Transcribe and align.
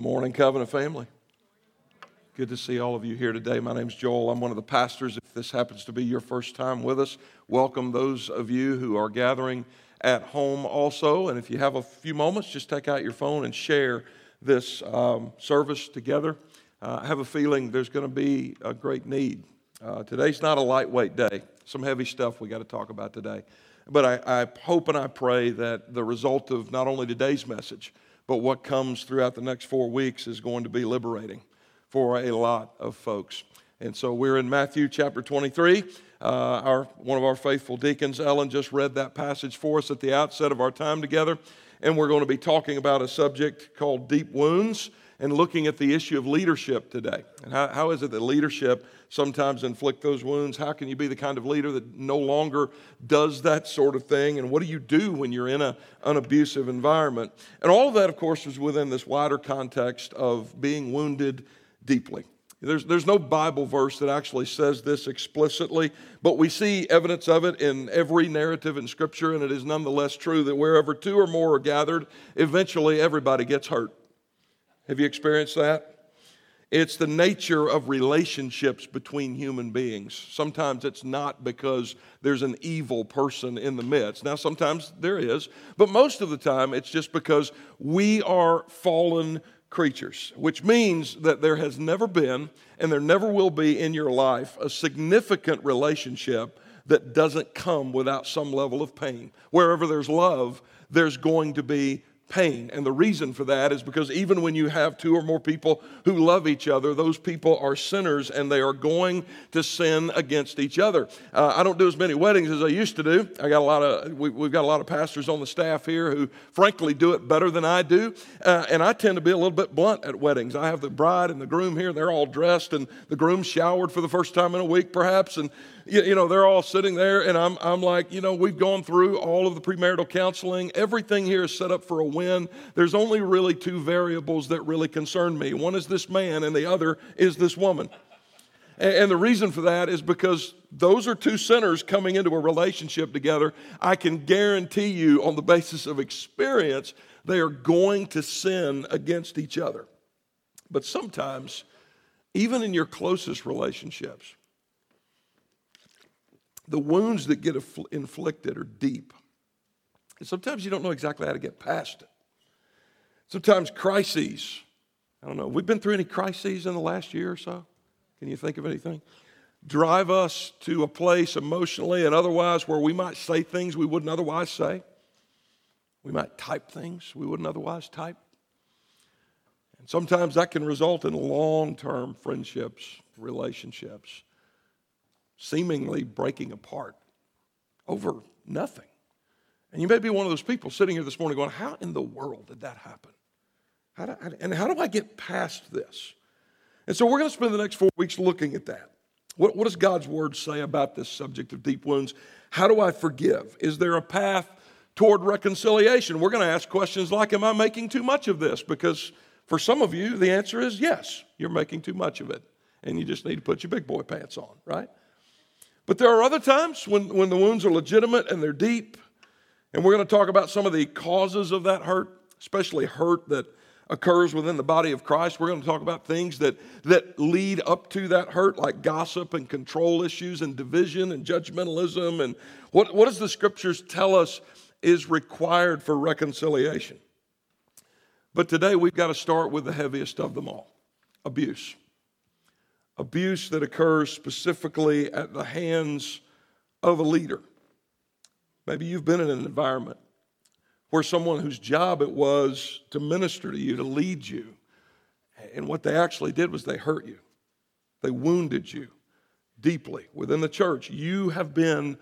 Good 0.00 0.08
morning, 0.08 0.32
Covenant 0.32 0.70
family. 0.70 1.06
Good 2.34 2.48
to 2.48 2.56
see 2.56 2.80
all 2.80 2.94
of 2.94 3.04
you 3.04 3.16
here 3.16 3.34
today. 3.34 3.60
My 3.60 3.74
name's 3.74 3.94
Joel. 3.94 4.30
I'm 4.30 4.40
one 4.40 4.50
of 4.50 4.56
the 4.56 4.62
pastors. 4.62 5.18
If 5.18 5.34
this 5.34 5.50
happens 5.50 5.84
to 5.84 5.92
be 5.92 6.02
your 6.02 6.20
first 6.20 6.54
time 6.56 6.82
with 6.82 6.98
us, 6.98 7.18
welcome 7.48 7.92
those 7.92 8.30
of 8.30 8.50
you 8.50 8.78
who 8.78 8.96
are 8.96 9.10
gathering 9.10 9.66
at 10.00 10.22
home 10.22 10.64
also. 10.64 11.28
And 11.28 11.38
if 11.38 11.50
you 11.50 11.58
have 11.58 11.74
a 11.74 11.82
few 11.82 12.14
moments, 12.14 12.50
just 12.50 12.70
take 12.70 12.88
out 12.88 13.02
your 13.02 13.12
phone 13.12 13.44
and 13.44 13.54
share 13.54 14.04
this 14.40 14.82
um, 14.84 15.34
service 15.36 15.86
together. 15.86 16.34
Uh, 16.80 17.00
I 17.02 17.06
have 17.06 17.18
a 17.18 17.24
feeling 17.26 17.70
there's 17.70 17.90
going 17.90 18.06
to 18.06 18.08
be 18.08 18.56
a 18.62 18.72
great 18.72 19.04
need. 19.04 19.44
Uh, 19.84 20.02
today's 20.04 20.40
not 20.40 20.56
a 20.56 20.62
lightweight 20.62 21.14
day, 21.14 21.42
some 21.66 21.82
heavy 21.82 22.06
stuff 22.06 22.40
we 22.40 22.48
got 22.48 22.58
to 22.58 22.64
talk 22.64 22.88
about 22.88 23.12
today. 23.12 23.42
But 23.86 24.06
I, 24.26 24.40
I 24.42 24.46
hope 24.62 24.88
and 24.88 24.96
I 24.96 25.08
pray 25.08 25.50
that 25.50 25.92
the 25.92 26.04
result 26.04 26.50
of 26.50 26.72
not 26.72 26.86
only 26.86 27.06
today's 27.06 27.46
message, 27.46 27.92
but 28.30 28.36
what 28.36 28.62
comes 28.62 29.02
throughout 29.02 29.34
the 29.34 29.40
next 29.40 29.64
four 29.64 29.90
weeks 29.90 30.28
is 30.28 30.38
going 30.38 30.62
to 30.62 30.70
be 30.70 30.84
liberating 30.84 31.42
for 31.88 32.16
a 32.20 32.30
lot 32.30 32.72
of 32.78 32.94
folks. 32.94 33.42
And 33.80 33.96
so 33.96 34.14
we're 34.14 34.36
in 34.36 34.48
Matthew 34.48 34.88
chapter 34.88 35.20
23. 35.20 35.82
Uh, 36.20 36.24
our, 36.24 36.84
one 36.98 37.18
of 37.18 37.24
our 37.24 37.34
faithful 37.34 37.76
deacons, 37.76 38.20
Ellen, 38.20 38.48
just 38.48 38.70
read 38.70 38.94
that 38.94 39.14
passage 39.14 39.56
for 39.56 39.78
us 39.78 39.90
at 39.90 39.98
the 39.98 40.14
outset 40.14 40.52
of 40.52 40.60
our 40.60 40.70
time 40.70 41.00
together. 41.00 41.38
And 41.82 41.96
we're 41.96 42.06
going 42.06 42.20
to 42.20 42.26
be 42.26 42.36
talking 42.36 42.76
about 42.76 43.02
a 43.02 43.08
subject 43.08 43.76
called 43.76 44.06
deep 44.06 44.30
wounds 44.30 44.90
and 45.20 45.32
looking 45.32 45.66
at 45.66 45.76
the 45.76 45.94
issue 45.94 46.18
of 46.18 46.26
leadership 46.26 46.90
today. 46.90 47.22
And 47.44 47.52
how, 47.52 47.68
how 47.68 47.90
is 47.90 48.02
it 48.02 48.10
that 48.10 48.20
leadership 48.20 48.86
sometimes 49.10 49.62
inflict 49.62 50.02
those 50.02 50.24
wounds? 50.24 50.56
How 50.56 50.72
can 50.72 50.88
you 50.88 50.96
be 50.96 51.06
the 51.06 51.16
kind 51.16 51.36
of 51.36 51.44
leader 51.44 51.70
that 51.72 51.96
no 51.96 52.18
longer 52.18 52.70
does 53.06 53.42
that 53.42 53.68
sort 53.68 53.94
of 53.94 54.04
thing? 54.04 54.38
And 54.38 54.50
what 54.50 54.62
do 54.62 54.68
you 54.68 54.80
do 54.80 55.12
when 55.12 55.30
you're 55.30 55.48
in 55.48 55.60
a, 55.60 55.76
an 56.04 56.16
abusive 56.16 56.68
environment? 56.68 57.32
And 57.60 57.70
all 57.70 57.88
of 57.88 57.94
that, 57.94 58.08
of 58.08 58.16
course, 58.16 58.46
is 58.46 58.58
within 58.58 58.88
this 58.88 59.06
wider 59.06 59.38
context 59.38 60.14
of 60.14 60.58
being 60.60 60.92
wounded 60.92 61.44
deeply. 61.84 62.24
There's, 62.62 62.84
there's 62.84 63.06
no 63.06 63.18
Bible 63.18 63.64
verse 63.64 63.98
that 64.00 64.10
actually 64.10 64.44
says 64.44 64.82
this 64.82 65.06
explicitly, 65.06 65.92
but 66.22 66.36
we 66.36 66.50
see 66.50 66.86
evidence 66.90 67.26
of 67.26 67.44
it 67.44 67.60
in 67.60 67.88
every 67.88 68.28
narrative 68.28 68.76
in 68.76 68.86
Scripture, 68.86 69.34
and 69.34 69.42
it 69.42 69.50
is 69.50 69.64
nonetheless 69.64 70.14
true 70.14 70.44
that 70.44 70.56
wherever 70.56 70.94
two 70.94 71.18
or 71.18 71.26
more 71.26 71.54
are 71.54 71.58
gathered, 71.58 72.06
eventually 72.36 73.00
everybody 73.00 73.46
gets 73.46 73.68
hurt. 73.68 73.92
Have 74.90 74.98
you 74.98 75.06
experienced 75.06 75.54
that? 75.54 76.08
It's 76.72 76.96
the 76.96 77.06
nature 77.06 77.68
of 77.68 77.88
relationships 77.88 78.86
between 78.86 79.36
human 79.36 79.70
beings. 79.70 80.14
Sometimes 80.14 80.84
it's 80.84 81.04
not 81.04 81.44
because 81.44 81.94
there's 82.22 82.42
an 82.42 82.56
evil 82.60 83.04
person 83.04 83.56
in 83.56 83.76
the 83.76 83.84
midst. 83.84 84.24
Now, 84.24 84.34
sometimes 84.34 84.92
there 84.98 85.16
is, 85.16 85.48
but 85.76 85.90
most 85.90 86.22
of 86.22 86.30
the 86.30 86.36
time 86.36 86.74
it's 86.74 86.90
just 86.90 87.12
because 87.12 87.52
we 87.78 88.20
are 88.22 88.64
fallen 88.66 89.40
creatures, 89.68 90.32
which 90.34 90.64
means 90.64 91.14
that 91.20 91.40
there 91.40 91.54
has 91.54 91.78
never 91.78 92.08
been 92.08 92.50
and 92.80 92.90
there 92.90 92.98
never 92.98 93.30
will 93.30 93.50
be 93.50 93.78
in 93.78 93.94
your 93.94 94.10
life 94.10 94.58
a 94.60 94.68
significant 94.68 95.64
relationship 95.64 96.58
that 96.86 97.12
doesn't 97.12 97.54
come 97.54 97.92
without 97.92 98.26
some 98.26 98.52
level 98.52 98.82
of 98.82 98.96
pain. 98.96 99.30
Wherever 99.52 99.86
there's 99.86 100.08
love, 100.08 100.60
there's 100.90 101.16
going 101.16 101.54
to 101.54 101.62
be 101.62 102.02
pain. 102.30 102.70
And 102.72 102.86
the 102.86 102.92
reason 102.92 103.34
for 103.34 103.44
that 103.44 103.72
is 103.72 103.82
because 103.82 104.10
even 104.10 104.40
when 104.40 104.54
you 104.54 104.68
have 104.68 104.96
two 104.96 105.14
or 105.14 105.20
more 105.22 105.40
people 105.40 105.82
who 106.06 106.14
love 106.14 106.48
each 106.48 106.68
other, 106.68 106.94
those 106.94 107.18
people 107.18 107.58
are 107.58 107.76
sinners 107.76 108.30
and 108.30 108.50
they 108.50 108.60
are 108.60 108.72
going 108.72 109.26
to 109.50 109.62
sin 109.62 110.10
against 110.14 110.58
each 110.58 110.78
other. 110.78 111.08
Uh, 111.34 111.52
I 111.54 111.62
don't 111.62 111.78
do 111.78 111.88
as 111.88 111.96
many 111.96 112.14
weddings 112.14 112.48
as 112.48 112.62
I 112.62 112.68
used 112.68 112.96
to 112.96 113.02
do. 113.02 113.28
I 113.42 113.48
got 113.48 113.58
a 113.58 113.66
lot 113.66 113.82
of 113.82 114.18
we, 114.18 114.30
have 114.30 114.52
got 114.52 114.62
a 114.62 114.66
lot 114.66 114.80
of 114.80 114.86
pastors 114.86 115.28
on 115.28 115.40
the 115.40 115.46
staff 115.46 115.84
here 115.84 116.14
who, 116.14 116.30
frankly, 116.52 116.94
do 116.94 117.12
it 117.12 117.28
better 117.28 117.50
than 117.50 117.64
I 117.64 117.82
do. 117.82 118.14
Uh, 118.44 118.64
and 118.70 118.82
I 118.82 118.92
tend 118.92 119.16
to 119.16 119.20
be 119.20 119.32
a 119.32 119.36
little 119.36 119.50
bit 119.50 119.74
blunt 119.74 120.04
at 120.04 120.14
weddings. 120.14 120.54
I 120.54 120.68
have 120.68 120.80
the 120.80 120.88
bride 120.88 121.30
and 121.30 121.40
the 121.40 121.46
groom 121.46 121.76
here; 121.76 121.92
they're 121.92 122.12
all 122.12 122.26
dressed, 122.26 122.72
and 122.72 122.86
the 123.08 123.16
groom 123.16 123.42
showered 123.42 123.90
for 123.90 124.00
the 124.00 124.08
first 124.08 124.34
time 124.34 124.54
in 124.54 124.60
a 124.60 124.64
week, 124.64 124.92
perhaps, 124.92 125.36
and 125.36 125.50
you, 125.90 126.02
you 126.02 126.14
know, 126.14 126.28
they're 126.28 126.46
all 126.46 126.62
sitting 126.62 126.94
there, 126.94 127.22
and 127.26 127.36
I'm, 127.36 127.58
I'm 127.60 127.82
like, 127.82 128.12
you 128.12 128.20
know, 128.20 128.34
we've 128.34 128.56
gone 128.56 128.82
through 128.82 129.18
all 129.18 129.46
of 129.46 129.54
the 129.54 129.60
premarital 129.60 130.08
counseling. 130.08 130.70
Everything 130.74 131.26
here 131.26 131.44
is 131.44 131.56
set 131.56 131.70
up 131.70 131.84
for 131.84 132.00
a 132.00 132.04
win. 132.04 132.48
There's 132.74 132.94
only 132.94 133.20
really 133.20 133.54
two 133.54 133.80
variables 133.80 134.48
that 134.48 134.62
really 134.62 134.88
concern 134.88 135.38
me 135.38 135.52
one 135.52 135.74
is 135.74 135.86
this 135.86 136.08
man, 136.08 136.44
and 136.44 136.54
the 136.54 136.66
other 136.66 136.98
is 137.16 137.36
this 137.36 137.56
woman. 137.56 137.88
And, 138.78 138.94
and 138.94 139.10
the 139.10 139.16
reason 139.16 139.50
for 139.50 139.62
that 139.62 139.88
is 139.88 140.00
because 140.00 140.54
those 140.70 141.08
are 141.08 141.16
two 141.16 141.36
sinners 141.36 141.82
coming 141.82 142.16
into 142.16 142.30
a 142.34 142.38
relationship 142.38 143.12
together. 143.12 143.52
I 143.80 143.96
can 143.96 144.24
guarantee 144.24 144.88
you, 144.88 145.24
on 145.24 145.34
the 145.34 145.42
basis 145.42 145.86
of 145.86 145.98
experience, 145.98 146.94
they 147.24 147.40
are 147.40 147.50
going 147.50 148.06
to 148.08 148.22
sin 148.22 148.86
against 148.90 149.38
each 149.38 149.58
other. 149.58 149.86
But 150.70 150.84
sometimes, 150.84 151.64
even 152.32 152.62
in 152.62 152.72
your 152.72 152.86
closest 152.86 153.44
relationships, 153.44 154.34
the 156.70 156.78
wounds 156.78 157.26
that 157.26 157.40
get 157.40 157.56
inflicted 157.90 158.56
are 158.56 158.64
deep. 158.64 159.12
And 160.20 160.28
sometimes 160.28 160.64
you 160.64 160.70
don't 160.70 160.84
know 160.84 160.92
exactly 160.92 161.26
how 161.26 161.32
to 161.32 161.38
get 161.38 161.58
past 161.58 162.02
it. 162.02 162.08
Sometimes 163.26 163.70
crises, 163.70 164.60
I 165.22 165.26
don't 165.26 165.36
know, 165.36 165.48
we've 165.48 165.66
been 165.66 165.80
through 165.80 165.94
any 165.94 166.04
crises 166.04 166.66
in 166.66 166.74
the 166.74 166.80
last 166.80 167.12
year 167.12 167.32
or 167.32 167.36
so? 167.36 167.66
Can 168.20 168.28
you 168.28 168.36
think 168.36 168.56
of 168.56 168.66
anything? 168.66 169.02
Drive 169.66 170.10
us 170.10 170.52
to 170.60 170.84
a 170.84 170.88
place 170.88 171.36
emotionally 171.36 172.06
and 172.06 172.14
otherwise 172.14 172.68
where 172.68 172.78
we 172.78 172.92
might 172.92 173.16
say 173.16 173.42
things 173.42 173.76
we 173.76 173.86
wouldn't 173.86 174.10
otherwise 174.10 174.48
say. 174.48 174.82
We 176.04 176.12
might 176.12 176.38
type 176.38 176.70
things 176.70 177.14
we 177.16 177.26
wouldn't 177.26 177.48
otherwise 177.48 177.88
type. 177.88 178.16
And 179.78 179.88
sometimes 179.88 180.36
that 180.36 180.52
can 180.52 180.64
result 180.64 181.04
in 181.04 181.14
long 181.14 181.74
term 181.74 182.14
friendships, 182.14 182.84
relationships 183.18 184.22
seemingly 185.40 186.04
breaking 186.04 186.52
apart 186.52 186.94
over 187.88 188.16
nothing. 188.46 188.84
And 189.72 189.80
you 189.80 189.88
may 189.88 189.98
be 189.98 190.10
one 190.10 190.26
of 190.26 190.30
those 190.30 190.42
people 190.42 190.70
sitting 190.70 190.96
here 190.96 191.02
this 191.02 191.18
morning 191.18 191.36
going, 191.36 191.50
How 191.50 191.76
in 191.80 191.92
the 191.92 192.02
world 192.02 192.46
did 192.46 192.60
that 192.60 192.76
happen? 192.76 193.12
How 193.94 194.06
do, 194.06 194.16
and 194.40 194.54
how 194.54 194.72
do 194.72 194.80
I 194.80 194.86
get 194.86 195.16
past 195.16 195.72
this? 195.72 196.12
And 196.86 196.96
so 196.96 197.06
we're 197.06 197.18
going 197.18 197.30
to 197.30 197.34
spend 197.34 197.52
the 197.54 197.58
next 197.58 197.76
four 197.76 197.88
weeks 197.96 198.18
looking 198.18 198.54
at 198.54 198.66
that. 198.66 198.90
What, 199.36 199.56
what 199.56 199.64
does 199.64 199.76
God's 199.76 200.06
word 200.06 200.36
say 200.36 200.60
about 200.60 200.94
this 200.94 201.08
subject 201.08 201.52
of 201.52 201.62
deep 201.62 201.86
wounds? 201.86 202.14
How 202.50 202.68
do 202.68 202.80
I 202.80 202.90
forgive? 202.90 203.56
Is 203.60 203.78
there 203.78 203.96
a 203.96 204.02
path 204.02 204.50
toward 204.94 205.22
reconciliation? 205.22 206.20
We're 206.20 206.30
going 206.30 206.46
to 206.46 206.52
ask 206.52 206.68
questions 206.68 207.10
like, 207.10 207.32
Am 207.32 207.44
I 207.44 207.52
making 207.52 207.88
too 207.88 208.02
much 208.02 208.28
of 208.28 208.40
this? 208.40 208.62
Because 208.62 209.12
for 209.46 209.58
some 209.58 209.80
of 209.80 209.94
you, 209.94 210.18
the 210.18 210.30
answer 210.30 210.60
is 210.60 210.80
yes, 210.80 211.24
you're 211.38 211.48
making 211.48 211.80
too 211.80 211.94
much 211.94 212.20
of 212.20 212.28
it. 212.28 212.42
And 212.82 212.98
you 212.98 213.04
just 213.04 213.24
need 213.24 213.36
to 213.36 213.42
put 213.42 213.62
your 213.62 213.70
big 213.70 213.86
boy 213.86 214.02
pants 214.02 214.36
on, 214.36 214.56
right? 214.64 214.88
But 215.90 215.98
there 215.98 216.16
are 216.16 216.22
other 216.22 216.38
times 216.38 216.86
when, 216.86 217.08
when 217.08 217.30
the 217.30 217.36
wounds 217.36 217.64
are 217.64 217.72
legitimate 217.72 218.30
and 218.30 218.40
they're 218.40 218.52
deep. 218.52 218.96
And 219.74 219.82
we're 219.82 219.92
going 219.92 220.06
to 220.06 220.16
talk 220.16 220.28
about 220.28 220.48
some 220.48 220.64
of 220.64 220.72
the 220.72 220.86
causes 220.86 221.50
of 221.50 221.64
that 221.64 221.82
hurt, 221.82 222.16
especially 222.38 222.86
hurt 222.86 223.28
that 223.30 223.46
occurs 223.88 224.32
within 224.32 224.56
the 224.56 224.62
body 224.62 224.92
of 224.92 225.02
Christ. 225.02 225.40
We're 225.40 225.48
going 225.48 225.62
to 225.62 225.66
talk 225.66 225.82
about 225.82 226.06
things 226.06 226.38
that, 226.38 226.56
that 226.84 227.18
lead 227.18 227.60
up 227.66 227.90
to 227.90 228.06
that 228.06 228.28
hurt, 228.28 228.56
like 228.56 228.82
gossip 228.82 229.34
and 229.34 229.48
control 229.48 230.04
issues 230.04 230.42
and 230.42 230.54
division 230.54 231.10
and 231.10 231.26
judgmentalism. 231.26 232.22
And 232.22 232.36
what, 232.70 232.94
what 232.94 233.06
does 233.06 233.18
the 233.18 233.28
scriptures 233.28 233.82
tell 233.82 234.14
us 234.14 234.40
is 234.82 235.10
required 235.10 235.82
for 235.82 235.98
reconciliation? 235.98 236.98
But 238.32 238.48
today 238.48 238.76
we've 238.76 238.94
got 238.94 239.08
to 239.08 239.14
start 239.16 239.50
with 239.50 239.64
the 239.64 239.72
heaviest 239.72 240.20
of 240.20 240.34
them 240.34 240.48
all 240.48 240.70
abuse 241.24 241.74
abuse 243.00 243.48
that 243.48 243.62
occurs 243.62 244.12
specifically 244.12 245.12
at 245.12 245.32
the 245.32 245.44
hands 245.44 246.20
of 246.82 246.98
a 246.98 247.02
leader. 247.02 247.40
Maybe 248.66 248.84
you've 248.84 249.04
been 249.04 249.20
in 249.20 249.30
an 249.30 249.44
environment 249.46 249.98
where 250.90 251.02
someone 251.02 251.40
whose 251.40 251.58
job 251.58 252.02
it 252.02 252.10
was 252.10 252.80
to 252.90 253.00
minister 253.00 253.50
to 253.50 253.58
you, 253.58 253.76
to 253.76 253.82
lead 253.82 254.26
you, 254.26 254.54
and 255.54 255.66
what 255.66 255.82
they 255.82 255.96
actually 255.96 256.32
did 256.32 256.52
was 256.52 256.64
they 256.64 256.76
hurt 256.76 257.06
you, 257.06 257.18
they 258.02 258.10
wounded 258.10 258.70
you 258.72 258.88
deeply 259.60 260.06
within 260.12 260.40
the 260.40 260.48
church. 260.48 260.90
You 260.90 261.30
have 261.30 261.54
been 261.54 261.96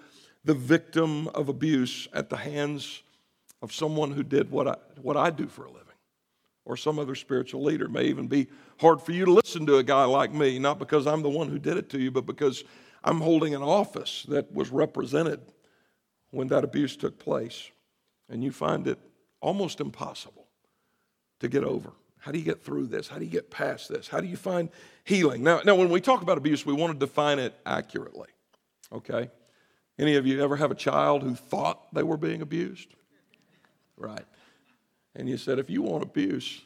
the 0.45 0.55
victim 0.55 1.29
of 1.29 1.49
abuse 1.49 2.09
at 2.13 2.29
the 2.29 2.37
hands 2.37 3.03
of 3.63 3.73
someone 3.73 4.13
who 4.13 4.23
did 4.23 4.51
what 4.51 4.67
I, 4.67 4.77
what 5.01 5.17
I 5.17 5.31
do 5.31 5.47
for 5.47 5.65
a 5.65 5.71
living 5.71 5.88
or 6.69 6.77
some 6.77 6.99
other 6.99 7.15
spiritual 7.15 7.65
leader. 7.65 7.87
It 7.87 7.91
may 7.91 8.05
even 8.05 8.29
be 8.29 8.47
hard 8.79 9.01
for 9.01 9.13
you 9.13 9.25
to 9.25 9.33
listen 9.33 9.65
to 9.67 9.79
a 9.79 9.83
guy 9.83 10.05
like 10.05 10.33
me, 10.33 10.59
not 10.59 10.79
because 10.79 11.07
I'm 11.07 11.23
the 11.23 11.31
one 11.31 11.49
who 11.49 11.59
did 11.59 11.79
it 11.79 11.89
to 11.91 11.99
you, 11.99 12.11
but 12.11 12.27
because 12.27 12.63
I'm 13.03 13.21
holding 13.23 13.55
an 13.55 13.63
office 13.63 14.27
that 14.29 14.53
was 14.53 14.71
represented 14.71 15.41
when 16.31 16.49
that 16.49 16.65
abuse 16.65 16.95
took 16.95 17.19
place. 17.19 17.71
And 18.29 18.45
you 18.45 18.53
find 18.53 18.87
it 18.87 18.99
almost 19.41 19.81
impossible 19.81 20.47
to 21.41 21.49
get 21.49 21.65
over. 21.65 21.93
How 22.19 22.33
do 22.33 22.39
you 22.39 22.45
get 22.45 22.63
through 22.63 22.89
this? 22.89 23.09
How 23.09 23.17
do 23.17 23.25
you 23.25 23.31
get 23.31 23.51
past 23.51 23.89
this? 23.89 24.07
How 24.07 24.21
do 24.21 24.27
you 24.27 24.37
find 24.37 24.69
healing? 25.05 25.43
Now, 25.43 25.63
now 25.65 25.75
when 25.75 25.89
we 25.89 26.03
talk 26.03 26.21
about 26.21 26.37
abuse, 26.37 26.67
we 26.67 26.75
want 26.75 26.93
to 26.93 26.99
define 26.99 27.39
it 27.39 27.55
accurately. 27.65 28.29
Okay? 28.93 29.31
Any 29.99 30.17
of 30.17 30.27
you 30.27 30.43
ever 30.45 30.57
have 30.57 30.71
a 30.71 30.75
child 30.75 31.23
who 31.23 31.35
thought 31.35 31.95
they 31.95 32.03
were 32.03 32.19
being 32.19 32.43
abused? 32.43 32.89
Right. 33.97 34.27
And 35.19 35.29
you 35.29 35.37
said, 35.37 35.59
if 35.59 35.69
you 35.69 35.83
want 35.83 36.05
abuse, 36.05 36.63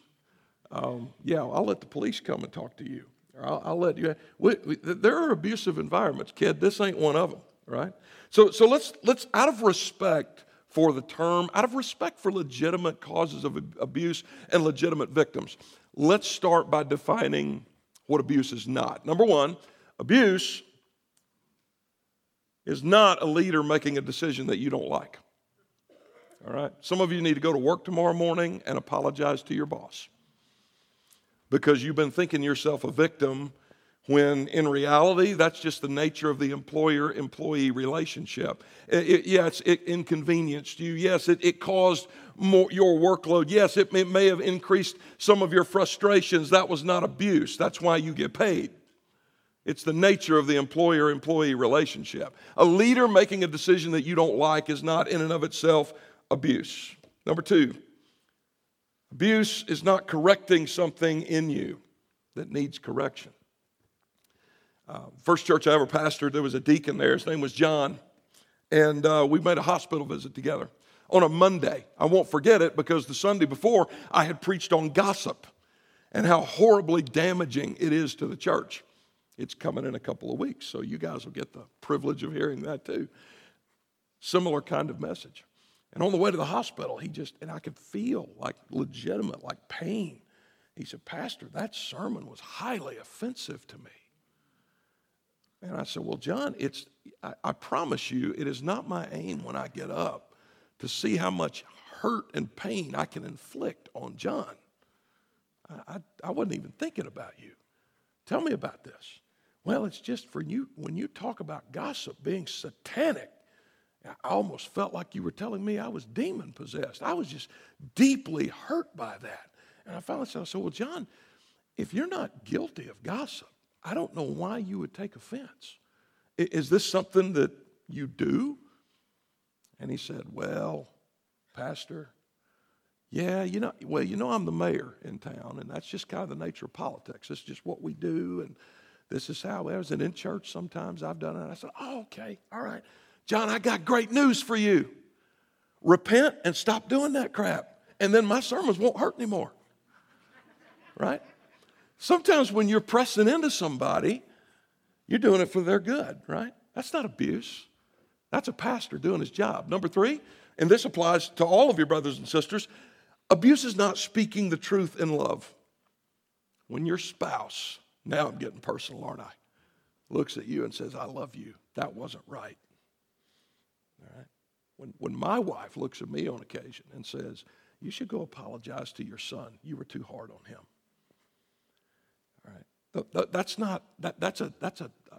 um, 0.70 1.12
yeah, 1.24 1.40
I'll 1.40 1.64
let 1.64 1.80
the 1.80 1.86
police 1.86 2.20
come 2.20 2.44
and 2.44 2.52
talk 2.52 2.76
to 2.76 2.88
you. 2.88 3.06
Or 3.34 3.46
I'll, 3.46 3.62
I'll 3.64 3.78
let 3.78 3.96
you. 3.96 4.14
We, 4.38 4.56
we, 4.66 4.76
there 4.76 5.16
are 5.16 5.30
abusive 5.30 5.78
environments, 5.78 6.32
kid. 6.32 6.60
This 6.60 6.78
ain't 6.78 6.98
one 6.98 7.16
of 7.16 7.30
them, 7.30 7.40
right? 7.66 7.94
So, 8.28 8.50
so 8.50 8.68
let's, 8.68 8.92
let's, 9.02 9.26
out 9.32 9.48
of 9.48 9.62
respect 9.62 10.44
for 10.68 10.92
the 10.92 11.00
term, 11.00 11.48
out 11.54 11.64
of 11.64 11.74
respect 11.74 12.18
for 12.18 12.30
legitimate 12.30 13.00
causes 13.00 13.44
of 13.44 13.56
abuse 13.80 14.22
and 14.50 14.62
legitimate 14.62 15.08
victims, 15.08 15.56
let's 15.96 16.28
start 16.28 16.70
by 16.70 16.82
defining 16.82 17.64
what 18.04 18.20
abuse 18.20 18.52
is 18.52 18.68
not. 18.68 19.06
Number 19.06 19.24
one, 19.24 19.56
abuse 19.98 20.62
is 22.66 22.84
not 22.84 23.22
a 23.22 23.26
leader 23.26 23.62
making 23.62 23.96
a 23.96 24.02
decision 24.02 24.46
that 24.48 24.58
you 24.58 24.68
don't 24.68 24.88
like. 24.88 25.18
All 26.46 26.52
right? 26.52 26.72
Some 26.80 27.00
of 27.00 27.12
you 27.12 27.20
need 27.20 27.34
to 27.34 27.40
go 27.40 27.52
to 27.52 27.58
work 27.58 27.84
tomorrow 27.84 28.14
morning 28.14 28.62
and 28.66 28.76
apologize 28.76 29.42
to 29.44 29.54
your 29.54 29.66
boss 29.66 30.08
because 31.50 31.84
you've 31.84 31.96
been 31.96 32.10
thinking 32.10 32.42
yourself 32.42 32.84
a 32.84 32.90
victim 32.90 33.52
when 34.06 34.48
in 34.48 34.66
reality 34.66 35.32
that's 35.32 35.60
just 35.60 35.80
the 35.80 35.88
nature 35.88 36.28
of 36.28 36.40
the 36.40 36.50
employer 36.50 37.12
employee 37.12 37.70
relationship 37.70 38.64
it, 38.88 39.08
it, 39.08 39.26
yes 39.26 39.62
it 39.64 39.82
inconvenienced 39.84 40.80
you. 40.80 40.94
Yes 40.94 41.28
it, 41.28 41.38
it 41.44 41.60
caused 41.60 42.08
more, 42.34 42.66
your 42.72 42.98
workload. 42.98 43.44
Yes 43.48 43.76
it 43.76 43.92
may, 43.92 44.00
it 44.00 44.08
may 44.08 44.26
have 44.26 44.40
increased 44.40 44.96
some 45.18 45.42
of 45.42 45.52
your 45.52 45.64
frustrations. 45.64 46.50
That 46.50 46.68
was 46.68 46.82
not 46.82 47.04
abuse. 47.04 47.56
That's 47.56 47.80
why 47.80 47.98
you 47.98 48.12
get 48.12 48.34
paid. 48.34 48.70
It's 49.64 49.84
the 49.84 49.92
nature 49.92 50.38
of 50.38 50.48
the 50.48 50.56
employer 50.56 51.10
employee 51.10 51.54
relationship. 51.54 52.34
A 52.56 52.64
leader 52.64 53.06
making 53.06 53.44
a 53.44 53.46
decision 53.46 53.92
that 53.92 54.02
you 54.02 54.16
don't 54.16 54.36
like 54.36 54.68
is 54.68 54.82
not 54.82 55.08
in 55.08 55.20
and 55.20 55.32
of 55.32 55.44
itself 55.44 55.92
abuse. 56.32 56.96
Number 57.26 57.42
two, 57.42 57.74
abuse 59.12 59.64
is 59.68 59.84
not 59.84 60.08
correcting 60.08 60.66
something 60.66 61.22
in 61.22 61.50
you 61.50 61.80
that 62.34 62.50
needs 62.50 62.78
correction. 62.78 63.32
Uh, 64.88 65.02
first 65.22 65.46
church 65.46 65.66
I 65.66 65.74
ever 65.74 65.86
pastored, 65.86 66.32
there 66.32 66.42
was 66.42 66.54
a 66.54 66.60
deacon 66.60 66.96
there. 66.96 67.12
His 67.12 67.26
name 67.26 67.40
was 67.40 67.52
John. 67.52 67.98
And 68.70 69.04
uh, 69.04 69.26
we 69.28 69.38
made 69.38 69.58
a 69.58 69.62
hospital 69.62 70.06
visit 70.06 70.34
together 70.34 70.70
on 71.10 71.22
a 71.22 71.28
Monday. 71.28 71.84
I 71.98 72.06
won't 72.06 72.30
forget 72.30 72.62
it 72.62 72.74
because 72.74 73.04
the 73.06 73.14
Sunday 73.14 73.44
before 73.44 73.86
I 74.10 74.24
had 74.24 74.40
preached 74.40 74.72
on 74.72 74.88
gossip 74.88 75.46
and 76.10 76.26
how 76.26 76.40
horribly 76.40 77.02
damaging 77.02 77.76
it 77.78 77.92
is 77.92 78.14
to 78.16 78.26
the 78.26 78.36
church. 78.36 78.82
It's 79.36 79.54
coming 79.54 79.84
in 79.84 79.94
a 79.94 80.00
couple 80.00 80.32
of 80.32 80.38
weeks, 80.38 80.66
so 80.66 80.80
you 80.80 80.96
guys 80.96 81.26
will 81.26 81.32
get 81.32 81.52
the 81.52 81.64
privilege 81.82 82.22
of 82.22 82.32
hearing 82.32 82.62
that 82.62 82.86
too. 82.86 83.08
Similar 84.20 84.62
kind 84.62 84.88
of 84.88 85.00
message. 85.00 85.44
And 85.92 86.02
on 86.02 86.10
the 86.10 86.18
way 86.18 86.30
to 86.30 86.36
the 86.36 86.44
hospital, 86.44 86.96
he 86.96 87.08
just, 87.08 87.34
and 87.40 87.50
I 87.50 87.58
could 87.58 87.78
feel 87.78 88.28
like 88.38 88.56
legitimate, 88.70 89.44
like 89.44 89.68
pain. 89.68 90.20
He 90.76 90.84
said, 90.84 91.04
Pastor, 91.04 91.46
that 91.52 91.74
sermon 91.74 92.26
was 92.26 92.40
highly 92.40 92.96
offensive 92.96 93.66
to 93.66 93.78
me. 93.78 93.90
And 95.60 95.76
I 95.76 95.84
said, 95.84 96.04
Well, 96.04 96.16
John, 96.16 96.54
it's, 96.58 96.86
I, 97.22 97.34
I 97.44 97.52
promise 97.52 98.10
you, 98.10 98.34
it 98.36 98.46
is 98.46 98.62
not 98.62 98.88
my 98.88 99.06
aim 99.12 99.44
when 99.44 99.54
I 99.54 99.68
get 99.68 99.90
up 99.90 100.34
to 100.78 100.88
see 100.88 101.16
how 101.16 101.30
much 101.30 101.64
hurt 102.00 102.24
and 102.34 102.54
pain 102.56 102.94
I 102.94 103.04
can 103.04 103.24
inflict 103.24 103.88
on 103.94 104.16
John. 104.16 104.54
I, 105.68 105.96
I, 105.96 105.96
I 106.24 106.30
wasn't 106.30 106.56
even 106.56 106.72
thinking 106.78 107.06
about 107.06 107.34
you. 107.38 107.52
Tell 108.26 108.40
me 108.40 108.52
about 108.52 108.82
this. 108.82 109.20
Well, 109.64 109.84
it's 109.84 110.00
just 110.00 110.28
for 110.30 110.42
you, 110.42 110.68
when 110.74 110.96
you 110.96 111.06
talk 111.06 111.40
about 111.40 111.70
gossip 111.70 112.16
being 112.22 112.46
satanic, 112.46 113.30
I 114.04 114.28
almost 114.28 114.68
felt 114.74 114.92
like 114.92 115.14
you 115.14 115.22
were 115.22 115.30
telling 115.30 115.64
me 115.64 115.78
I 115.78 115.88
was 115.88 116.04
demon 116.04 116.52
possessed. 116.52 117.02
I 117.02 117.12
was 117.12 117.28
just 117.28 117.48
deeply 117.94 118.48
hurt 118.48 118.94
by 118.96 119.16
that. 119.22 119.50
And 119.86 119.96
I 119.96 120.00
finally 120.00 120.26
said, 120.26 120.42
I 120.42 120.44
said, 120.44 120.60
Well, 120.60 120.70
John, 120.70 121.06
if 121.76 121.94
you're 121.94 122.08
not 122.08 122.44
guilty 122.44 122.88
of 122.88 123.02
gossip, 123.02 123.48
I 123.82 123.94
don't 123.94 124.14
know 124.14 124.22
why 124.22 124.58
you 124.58 124.78
would 124.78 124.94
take 124.94 125.16
offense. 125.16 125.76
Is 126.38 126.70
this 126.70 126.84
something 126.84 127.32
that 127.34 127.50
you 127.88 128.06
do? 128.06 128.58
And 129.78 129.90
he 129.90 129.96
said, 129.96 130.22
Well, 130.32 130.88
Pastor, 131.54 132.10
yeah, 133.10 133.42
you 133.42 133.60
know, 133.60 133.72
well, 133.84 134.02
you 134.02 134.16
know, 134.16 134.30
I'm 134.30 134.46
the 134.46 134.52
mayor 134.52 134.94
in 135.02 135.18
town, 135.18 135.58
and 135.60 135.70
that's 135.70 135.86
just 135.86 136.08
kind 136.08 136.22
of 136.22 136.30
the 136.30 136.44
nature 136.44 136.64
of 136.64 136.72
politics. 136.72 137.30
It's 137.30 137.42
just 137.42 137.66
what 137.66 137.82
we 137.82 137.92
do, 137.92 138.40
and 138.40 138.56
this 139.10 139.28
is 139.28 139.42
how 139.42 139.68
it 139.68 139.78
is. 139.78 139.90
And 139.90 140.00
in 140.00 140.14
church, 140.14 140.50
sometimes 140.50 141.02
I've 141.02 141.18
done 141.18 141.36
it. 141.36 141.50
I 141.50 141.54
said, 141.54 141.70
Oh, 141.78 142.00
okay, 142.02 142.38
all 142.50 142.62
right. 142.62 142.82
John, 143.26 143.48
I 143.48 143.58
got 143.58 143.84
great 143.84 144.10
news 144.10 144.42
for 144.42 144.56
you. 144.56 144.88
Repent 145.82 146.36
and 146.44 146.54
stop 146.54 146.88
doing 146.88 147.14
that 147.14 147.32
crap, 147.32 147.68
and 147.98 148.14
then 148.14 148.26
my 148.26 148.40
sermons 148.40 148.78
won't 148.78 148.98
hurt 148.98 149.16
anymore. 149.16 149.52
Right? 150.98 151.22
Sometimes 151.98 152.52
when 152.52 152.68
you're 152.68 152.80
pressing 152.80 153.28
into 153.28 153.50
somebody, 153.50 154.22
you're 155.06 155.18
doing 155.18 155.40
it 155.40 155.46
for 155.46 155.60
their 155.60 155.80
good, 155.80 156.20
right? 156.26 156.52
That's 156.74 156.92
not 156.92 157.04
abuse. 157.04 157.66
That's 158.30 158.48
a 158.48 158.52
pastor 158.52 158.98
doing 158.98 159.20
his 159.20 159.30
job. 159.30 159.68
Number 159.68 159.88
three, 159.88 160.20
and 160.58 160.70
this 160.70 160.84
applies 160.84 161.28
to 161.30 161.44
all 161.44 161.70
of 161.70 161.78
your 161.78 161.86
brothers 161.86 162.18
and 162.18 162.28
sisters, 162.28 162.68
Abuse 163.32 163.64
is 163.64 163.76
not 163.76 163.96
speaking 163.96 164.50
the 164.50 164.58
truth 164.58 165.00
in 165.00 165.10
love. 165.10 165.54
When 166.68 166.84
your 166.84 166.98
spouse, 166.98 167.78
now 168.04 168.28
I'm 168.28 168.36
getting 168.36 168.60
personal, 168.60 169.04
aren't 169.04 169.20
I? 169.20 169.30
Looks 170.10 170.36
at 170.36 170.44
you 170.44 170.64
and 170.64 170.74
says, 170.74 170.94
I 170.94 171.06
love 171.06 171.34
you. 171.34 171.54
That 171.74 171.94
wasn't 171.94 172.24
right. 172.26 172.58
When, 174.82 174.94
when 174.98 175.16
my 175.16 175.38
wife 175.38 175.76
looks 175.76 176.02
at 176.02 176.10
me 176.10 176.26
on 176.26 176.40
occasion 176.40 176.84
and 176.92 177.06
says, 177.06 177.44
You 177.80 177.92
should 177.92 178.08
go 178.08 178.22
apologize 178.22 178.92
to 178.94 179.06
your 179.06 179.16
son. 179.16 179.58
You 179.62 179.76
were 179.76 179.84
too 179.84 180.02
hard 180.02 180.32
on 180.32 180.44
him. 180.44 180.58
All 182.44 182.52
right? 182.52 183.32
That's 183.32 183.58
not, 183.60 183.84
that, 184.00 184.18
that's, 184.18 184.40
a, 184.40 184.52
that's 184.58 184.80
a, 184.80 184.90
uh, 185.12 185.18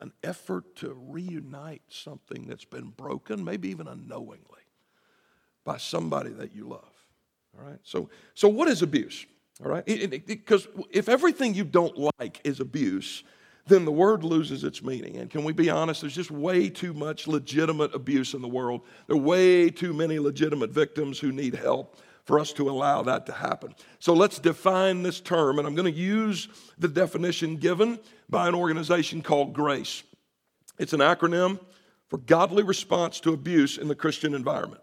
an 0.00 0.12
effort 0.22 0.76
to 0.76 0.96
reunite 1.08 1.82
something 1.88 2.46
that's 2.46 2.64
been 2.64 2.90
broken, 2.90 3.42
maybe 3.42 3.68
even 3.68 3.88
unknowingly, 3.88 4.62
by 5.64 5.76
somebody 5.76 6.30
that 6.30 6.54
you 6.54 6.68
love. 6.68 6.94
All 7.58 7.68
right. 7.68 7.80
So, 7.82 8.10
so 8.34 8.48
what 8.48 8.68
is 8.68 8.80
abuse? 8.80 9.26
All 9.60 9.72
right. 9.72 9.84
Because 10.24 10.68
if 10.92 11.08
everything 11.08 11.54
you 11.54 11.64
don't 11.64 11.98
like 12.20 12.40
is 12.44 12.60
abuse, 12.60 13.24
then 13.70 13.84
the 13.84 13.92
word 13.92 14.22
loses 14.24 14.64
its 14.64 14.82
meaning. 14.82 15.16
And 15.16 15.30
can 15.30 15.44
we 15.44 15.52
be 15.52 15.70
honest? 15.70 16.02
There's 16.02 16.14
just 16.14 16.30
way 16.30 16.68
too 16.68 16.92
much 16.92 17.26
legitimate 17.26 17.94
abuse 17.94 18.34
in 18.34 18.42
the 18.42 18.48
world. 18.48 18.82
There 19.06 19.16
are 19.16 19.20
way 19.20 19.70
too 19.70 19.94
many 19.94 20.18
legitimate 20.18 20.70
victims 20.70 21.18
who 21.18 21.32
need 21.32 21.54
help 21.54 21.96
for 22.24 22.38
us 22.38 22.52
to 22.52 22.68
allow 22.68 23.02
that 23.02 23.26
to 23.26 23.32
happen. 23.32 23.74
So 23.98 24.12
let's 24.12 24.38
define 24.38 25.02
this 25.02 25.20
term, 25.20 25.58
and 25.58 25.66
I'm 25.66 25.74
going 25.74 25.92
to 25.92 25.98
use 25.98 26.48
the 26.78 26.88
definition 26.88 27.56
given 27.56 27.98
by 28.28 28.46
an 28.46 28.54
organization 28.54 29.22
called 29.22 29.52
GRACE. 29.52 30.02
It's 30.78 30.92
an 30.92 31.00
acronym 31.00 31.58
for 32.08 32.18
Godly 32.18 32.62
Response 32.62 33.20
to 33.20 33.32
Abuse 33.32 33.78
in 33.78 33.88
the 33.88 33.94
Christian 33.94 34.34
Environment. 34.34 34.82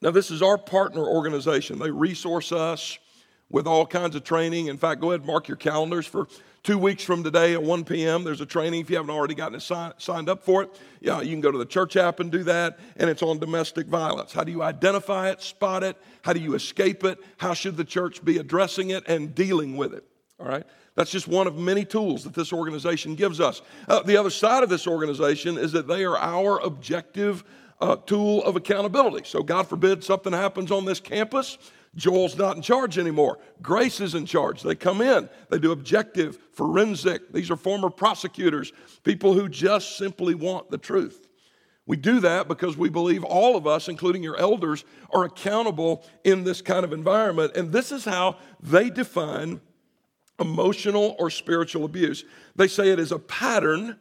Now, 0.00 0.10
this 0.10 0.30
is 0.30 0.42
our 0.42 0.58
partner 0.58 1.04
organization. 1.04 1.78
They 1.78 1.90
resource 1.90 2.52
us 2.52 2.98
with 3.50 3.66
all 3.66 3.86
kinds 3.86 4.14
of 4.14 4.24
training. 4.24 4.66
In 4.66 4.78
fact, 4.78 5.00
go 5.00 5.10
ahead 5.10 5.20
and 5.20 5.26
mark 5.26 5.48
your 5.48 5.56
calendars 5.56 6.06
for 6.06 6.28
two 6.68 6.76
weeks 6.76 7.02
from 7.02 7.24
today 7.24 7.54
at 7.54 7.62
1 7.62 7.82
p.m. 7.84 8.24
There's 8.24 8.42
a 8.42 8.46
training. 8.46 8.82
If 8.82 8.90
you 8.90 8.96
haven't 8.96 9.08
already 9.10 9.34
gotten 9.34 9.54
it 9.54 9.62
sign, 9.62 9.94
signed 9.96 10.28
up 10.28 10.44
for 10.44 10.64
it, 10.64 10.78
yeah, 11.00 11.22
you 11.22 11.30
can 11.30 11.40
go 11.40 11.50
to 11.50 11.56
the 11.56 11.64
church 11.64 11.96
app 11.96 12.20
and 12.20 12.30
do 12.30 12.44
that. 12.44 12.78
And 12.96 13.08
it's 13.08 13.22
on 13.22 13.38
domestic 13.38 13.86
violence. 13.86 14.34
How 14.34 14.44
do 14.44 14.52
you 14.52 14.62
identify 14.62 15.30
it, 15.30 15.40
spot 15.40 15.82
it? 15.82 15.96
How 16.20 16.34
do 16.34 16.40
you 16.40 16.52
escape 16.52 17.04
it? 17.04 17.20
How 17.38 17.54
should 17.54 17.78
the 17.78 17.86
church 17.86 18.22
be 18.22 18.36
addressing 18.36 18.90
it 18.90 19.08
and 19.08 19.34
dealing 19.34 19.78
with 19.78 19.94
it? 19.94 20.04
All 20.38 20.46
right? 20.46 20.66
That's 20.94 21.10
just 21.10 21.26
one 21.26 21.46
of 21.46 21.56
many 21.56 21.86
tools 21.86 22.24
that 22.24 22.34
this 22.34 22.52
organization 22.52 23.14
gives 23.14 23.40
us. 23.40 23.62
Uh, 23.88 24.02
the 24.02 24.18
other 24.18 24.28
side 24.28 24.62
of 24.62 24.68
this 24.68 24.86
organization 24.86 25.56
is 25.56 25.72
that 25.72 25.88
they 25.88 26.04
are 26.04 26.18
our 26.18 26.58
objective 26.58 27.44
uh, 27.80 27.96
tool 27.96 28.44
of 28.44 28.56
accountability. 28.56 29.26
So, 29.26 29.42
God 29.42 29.68
forbid 29.68 30.04
something 30.04 30.34
happens 30.34 30.70
on 30.70 30.84
this 30.84 31.00
campus, 31.00 31.56
Joel's 31.98 32.38
not 32.38 32.56
in 32.56 32.62
charge 32.62 32.96
anymore. 32.96 33.38
Grace 33.60 34.00
is 34.00 34.14
in 34.14 34.24
charge. 34.24 34.62
They 34.62 34.74
come 34.74 35.00
in, 35.00 35.28
they 35.50 35.58
do 35.58 35.72
objective, 35.72 36.38
forensic. 36.52 37.32
These 37.32 37.50
are 37.50 37.56
former 37.56 37.90
prosecutors, 37.90 38.72
people 39.02 39.34
who 39.34 39.48
just 39.48 39.98
simply 39.98 40.34
want 40.34 40.70
the 40.70 40.78
truth. 40.78 41.28
We 41.86 41.96
do 41.96 42.20
that 42.20 42.48
because 42.48 42.76
we 42.76 42.90
believe 42.90 43.24
all 43.24 43.56
of 43.56 43.66
us, 43.66 43.88
including 43.88 44.22
your 44.22 44.36
elders, 44.36 44.84
are 45.10 45.24
accountable 45.24 46.04
in 46.22 46.44
this 46.44 46.62
kind 46.62 46.84
of 46.84 46.92
environment. 46.92 47.56
And 47.56 47.72
this 47.72 47.90
is 47.90 48.04
how 48.04 48.36
they 48.60 48.90
define 48.90 49.60
emotional 50.38 51.16
or 51.18 51.30
spiritual 51.30 51.84
abuse. 51.84 52.24
They 52.56 52.68
say 52.68 52.90
it 52.90 53.00
is 53.00 53.10
a 53.10 53.18
pattern. 53.18 53.98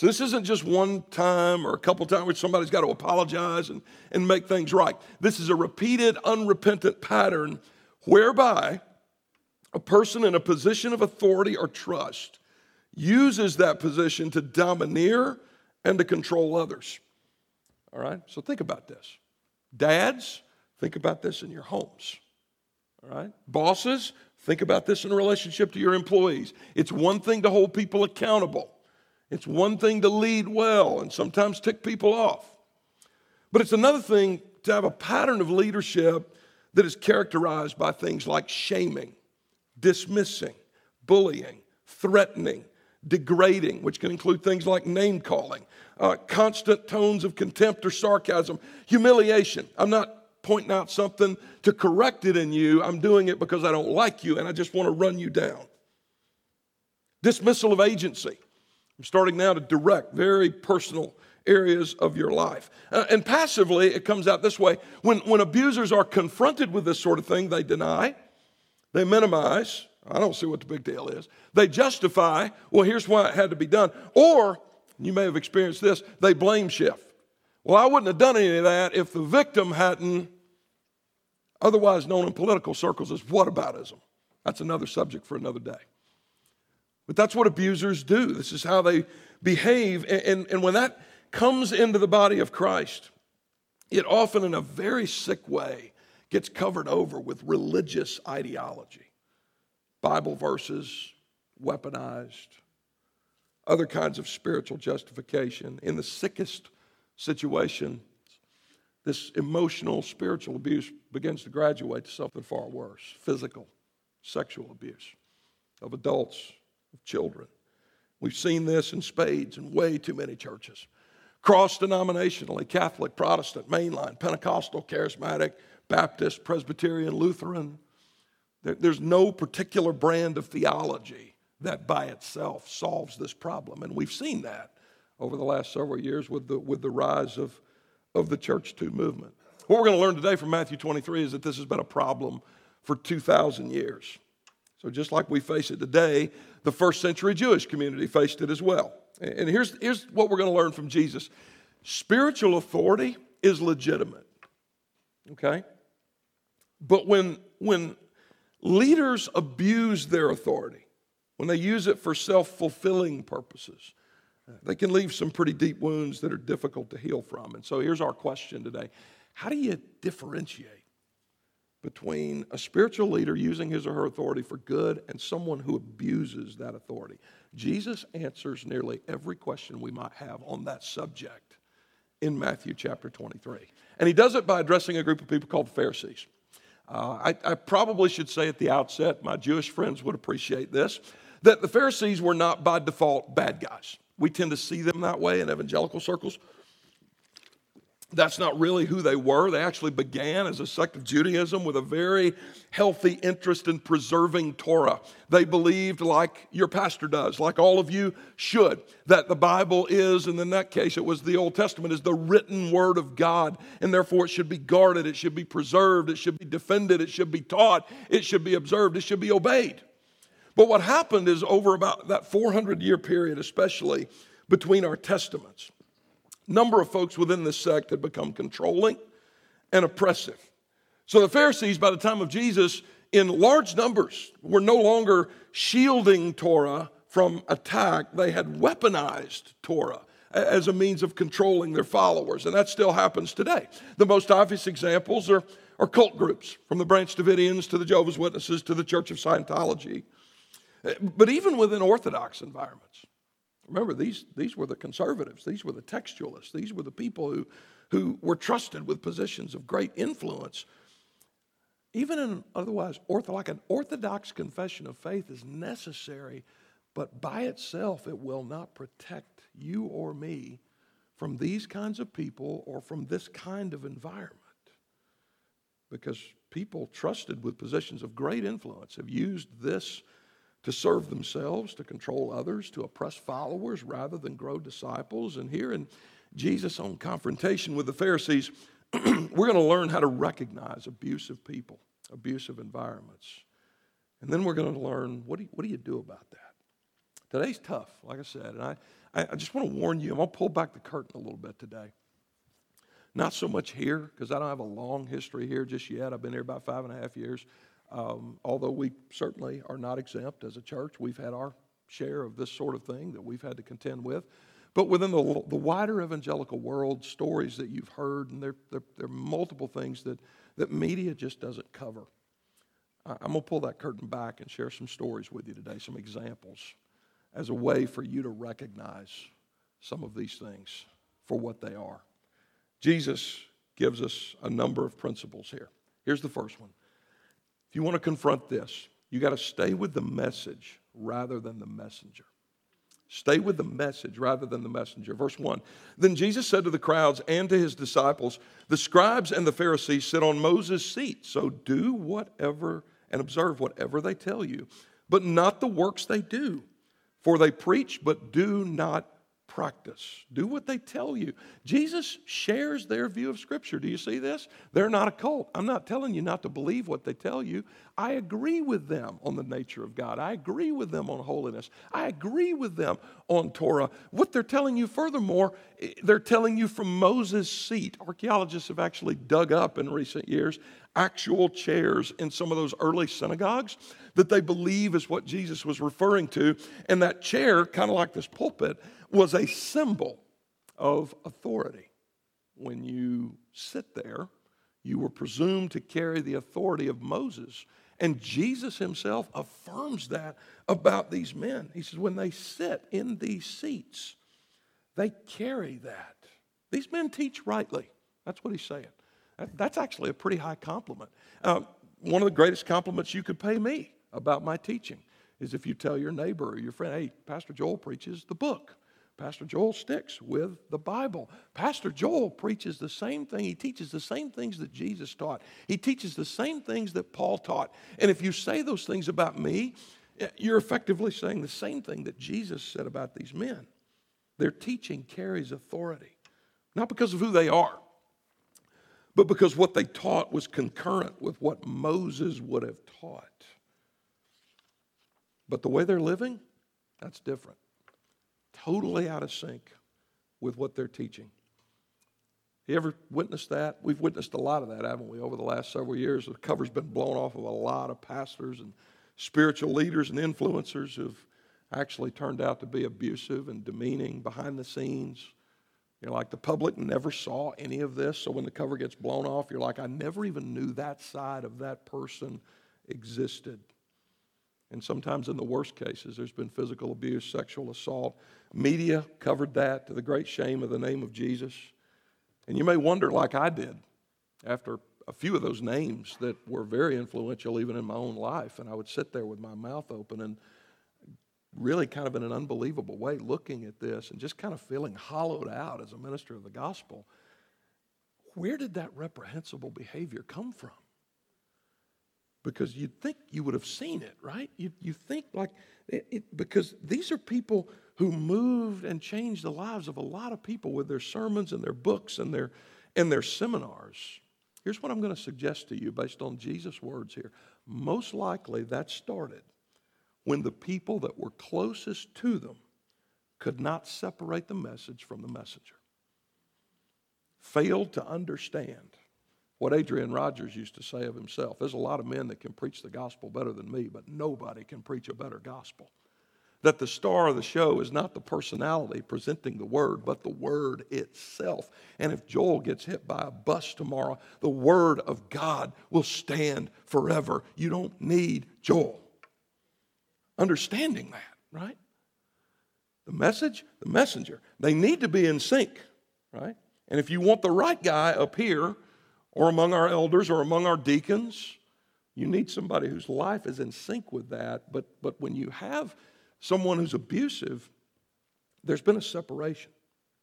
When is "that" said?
13.58-13.78, 36.74-36.84, 78.64-78.94, 90.74-91.00, 131.62-131.86, 134.42-134.72, 141.32-141.42, 166.20-166.32, 176.56-176.74, 180.64-180.84, 191.42-191.62, 195.00-195.18, 209.06-209.28, 210.50-210.72, 222.08-222.26, 242.54-242.68, 296.30-296.38, 313.12-313.22, 317.56-317.70, 320.04-320.20, 320.56-320.70, 323.60-323.78, 384.20-384.28, 387.02-387.22, 400.08-400.36, 405.78-406.16, 424.58-424.72, 426.94-427.12, 432.04-432.18, 453.50-453.78, 454.68-454.84, 470.74-471.00, 471.58-471.86, 479.54-479.86, 486.20-486.36, 498.74-498.90, 518.64-518.90, 521.00-521.18, 532.28-532.40, 536.62-536.78, 551.10-551.36, 564.28-564.70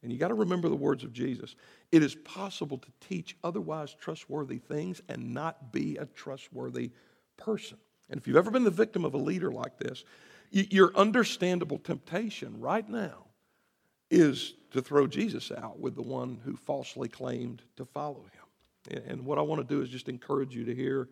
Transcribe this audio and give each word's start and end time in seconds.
And 0.04 0.12
you 0.12 0.20
got 0.20 0.28
to 0.28 0.36
remember 0.36 0.70
the 0.70 0.76
words 0.76 1.04
of 1.04 1.14
Jesus. 1.14 1.56
It 1.92 2.04
is 2.04 2.14
possible 2.14 2.78
to 2.78 2.88
teach 3.10 3.36
otherwise 3.44 3.96
trustworthy 4.00 4.60
things 4.60 5.02
and 5.10 5.34
not 5.34 5.74
be 5.74 5.98
a 5.98 6.06
trustworthy 6.06 6.92
person. 7.38 7.80
And 8.12 8.20
if 8.20 8.28
you've 8.28 8.38
ever 8.38 8.52
been 8.52 8.66
the 8.66 8.70
victim 8.70 9.04
of 9.04 9.16
a 9.16 9.18
leader 9.18 9.52
like 9.52 9.80
this, 9.80 10.04
your 10.52 10.96
understandable 10.96 11.80
temptation 11.80 12.60
right 12.60 12.88
now 12.88 13.26
is 14.12 14.54
to 14.74 14.82
throw 14.84 15.08
Jesus 15.08 15.52
out 15.52 15.80
with 15.80 15.96
the 15.96 16.04
one 16.04 16.40
who 16.46 16.56
falsely 16.56 17.10
claimed 17.10 17.64
to 17.78 17.84
follow 17.84 18.22
him. 18.22 18.47
And 18.90 19.26
what 19.26 19.38
I 19.38 19.42
want 19.42 19.68
to 19.68 19.76
do 19.76 19.82
is 19.82 19.90
just 19.90 20.10
encourage 20.10 20.56
you 20.56 20.64
to 20.66 20.76
hear 20.76 21.10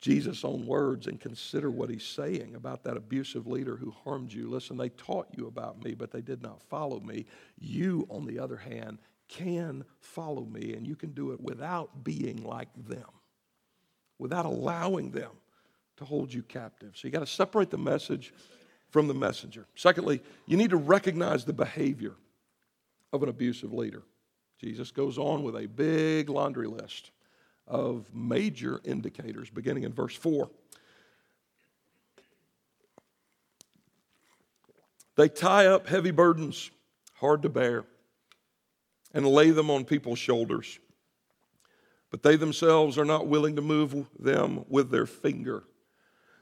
Jesus' 0.00 0.44
own 0.44 0.66
words 0.66 1.06
and 1.06 1.20
consider 1.20 1.70
what 1.70 1.90
he's 1.90 2.04
saying 2.04 2.54
about 2.54 2.84
that 2.84 2.96
abusive 2.96 3.46
leader 3.46 3.76
who 3.76 3.90
harmed 4.04 4.32
you. 4.32 4.48
Listen, 4.48 4.76
they 4.76 4.90
taught 4.90 5.26
you 5.36 5.46
about 5.48 5.82
me, 5.82 5.94
but 5.94 6.12
they 6.12 6.20
did 6.20 6.40
not 6.40 6.62
follow 6.62 7.00
me. 7.00 7.26
You, 7.58 8.06
on 8.08 8.24
the 8.24 8.38
other 8.38 8.56
hand, 8.56 8.98
can 9.28 9.84
follow 10.00 10.44
me, 10.44 10.74
and 10.74 10.86
you 10.86 10.94
can 10.94 11.10
do 11.10 11.32
it 11.32 11.40
without 11.40 12.04
being 12.04 12.44
like 12.44 12.68
them, 12.86 13.08
without 14.18 14.46
allowing 14.46 15.10
them 15.10 15.32
to 15.96 16.04
hold 16.04 16.32
you 16.32 16.42
captive. 16.42 16.92
So 16.94 17.08
you 17.08 17.12
got 17.12 17.20
to 17.20 17.26
separate 17.26 17.70
the 17.70 17.78
message 17.78 18.32
from 18.90 19.08
the 19.08 19.14
messenger. 19.14 19.66
Secondly, 19.74 20.22
you 20.46 20.56
need 20.56 20.70
to 20.70 20.76
recognize 20.76 21.44
the 21.44 21.52
behavior 21.52 22.14
of 23.12 23.22
an 23.22 23.28
abusive 23.28 23.72
leader. 23.72 24.02
Jesus 24.60 24.90
goes 24.90 25.18
on 25.18 25.42
with 25.42 25.56
a 25.56 25.66
big 25.66 26.28
laundry 26.28 26.66
list 26.66 27.10
of 27.66 28.06
major 28.12 28.80
indicators, 28.84 29.50
beginning 29.50 29.84
in 29.84 29.92
verse 29.92 30.14
4. 30.14 30.48
They 35.16 35.28
tie 35.28 35.66
up 35.66 35.88
heavy 35.88 36.10
burdens, 36.10 36.70
hard 37.14 37.42
to 37.42 37.48
bear, 37.48 37.84
and 39.12 39.26
lay 39.26 39.50
them 39.50 39.70
on 39.70 39.84
people's 39.84 40.18
shoulders. 40.18 40.78
But 42.10 42.22
they 42.22 42.36
themselves 42.36 42.96
are 42.98 43.04
not 43.04 43.26
willing 43.26 43.56
to 43.56 43.62
move 43.62 44.06
them 44.18 44.64
with 44.68 44.90
their 44.90 45.06
finger. 45.06 45.64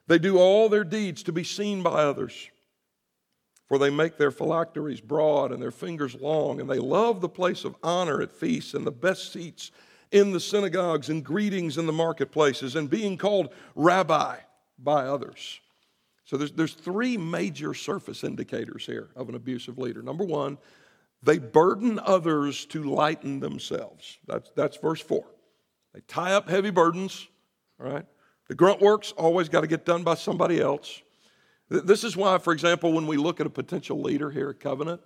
They 0.06 0.18
do 0.18 0.38
all 0.38 0.68
their 0.68 0.84
deeds 0.84 1.22
to 1.24 1.32
be 1.32 1.42
seen 1.42 1.82
by 1.82 2.02
others. 2.02 2.50
For 3.68 3.78
they 3.78 3.90
make 3.90 4.16
their 4.16 4.30
phylacteries 4.30 5.00
broad 5.00 5.50
and 5.50 5.60
their 5.60 5.72
fingers 5.72 6.14
long, 6.14 6.60
and 6.60 6.70
they 6.70 6.78
love 6.78 7.20
the 7.20 7.28
place 7.28 7.64
of 7.64 7.74
honor 7.82 8.22
at 8.22 8.30
feasts 8.30 8.74
and 8.74 8.86
the 8.86 8.92
best 8.92 9.32
seats 9.32 9.72
in 10.12 10.32
the 10.32 10.38
synagogues 10.38 11.08
and 11.08 11.24
greetings 11.24 11.76
in 11.76 11.86
the 11.86 11.92
marketplaces 11.92 12.76
and 12.76 12.88
being 12.88 13.18
called 13.18 13.52
rabbi 13.74 14.36
by 14.78 15.06
others. 15.06 15.60
So 16.24 16.36
there's, 16.36 16.52
there's 16.52 16.74
three 16.74 17.16
major 17.16 17.74
surface 17.74 18.22
indicators 18.22 18.86
here 18.86 19.08
of 19.16 19.28
an 19.28 19.34
abusive 19.34 19.78
leader. 19.78 20.02
Number 20.02 20.24
one, 20.24 20.58
they 21.22 21.38
burden 21.38 21.98
others 22.04 22.66
to 22.66 22.84
lighten 22.84 23.40
themselves. 23.40 24.18
That's, 24.26 24.50
that's 24.54 24.76
verse 24.76 25.00
four. 25.00 25.24
They 25.92 26.00
tie 26.06 26.34
up 26.34 26.48
heavy 26.48 26.70
burdens, 26.70 27.26
all 27.80 27.90
right? 27.90 28.06
The 28.48 28.54
grunt 28.54 28.80
work's 28.80 29.12
always 29.12 29.48
got 29.48 29.62
to 29.62 29.66
get 29.66 29.84
done 29.84 30.04
by 30.04 30.14
somebody 30.14 30.60
else. 30.60 31.02
This 31.68 32.04
is 32.04 32.16
why, 32.16 32.38
for 32.38 32.52
example, 32.52 32.92
when 32.92 33.06
we 33.06 33.16
look 33.16 33.40
at 33.40 33.46
a 33.46 33.50
potential 33.50 34.00
leader 34.00 34.30
here 34.30 34.50
at 34.50 34.60
Covenant, 34.60 35.00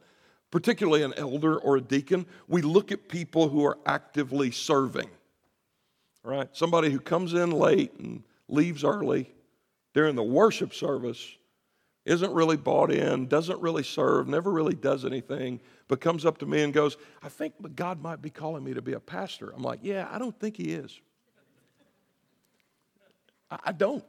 particularly 0.51 1.03
an 1.03 1.15
elder 1.17 1.57
or 1.57 1.77
a 1.77 1.81
deacon, 1.81 2.27
we 2.49 2.61
look 2.61 2.93
at 2.93 3.09
people 3.09 3.49
who 3.49 3.65
are 3.65 3.79
actively 3.87 4.51
serving. 4.51 5.09
Right? 6.23 6.49
Somebody 6.53 6.91
who 6.91 7.01
comes 7.01 7.33
in 7.33 7.51
late 7.51 7.95
and 7.99 8.23
leaves 8.49 8.85
early 8.85 9.31
during 9.95 10.17
the 10.17 10.23
worship 10.23 10.75
service, 10.75 11.37
isn't 12.05 12.33
really 12.33 12.57
bought 12.57 12.91
in, 12.91 13.27
doesn't 13.27 13.61
really 13.61 13.83
serve, 13.83 14.27
never 14.27 14.51
really 14.51 14.75
does 14.75 15.05
anything, 15.05 15.61
but 15.89 16.01
comes 16.01 16.25
up 16.25 16.39
to 16.39 16.47
me 16.47 16.63
and 16.63 16.73
goes, 16.73 16.97
I 17.23 17.29
think 17.29 17.55
God 17.77 18.03
might 18.03 18.23
be 18.23 18.31
calling 18.31 18.65
me 18.65 18.75
to 18.75 18.83
be 18.83 18.95
a 18.95 19.01
pastor. 19.01 19.53
I'm 19.55 19.63
like, 19.63 19.81
yeah, 19.83 20.09
I 20.11 20.19
don't 20.19 20.39
think 20.39 20.57
he 20.57 20.73
is. 20.73 20.99
I 23.51 23.73
don't. 23.73 24.05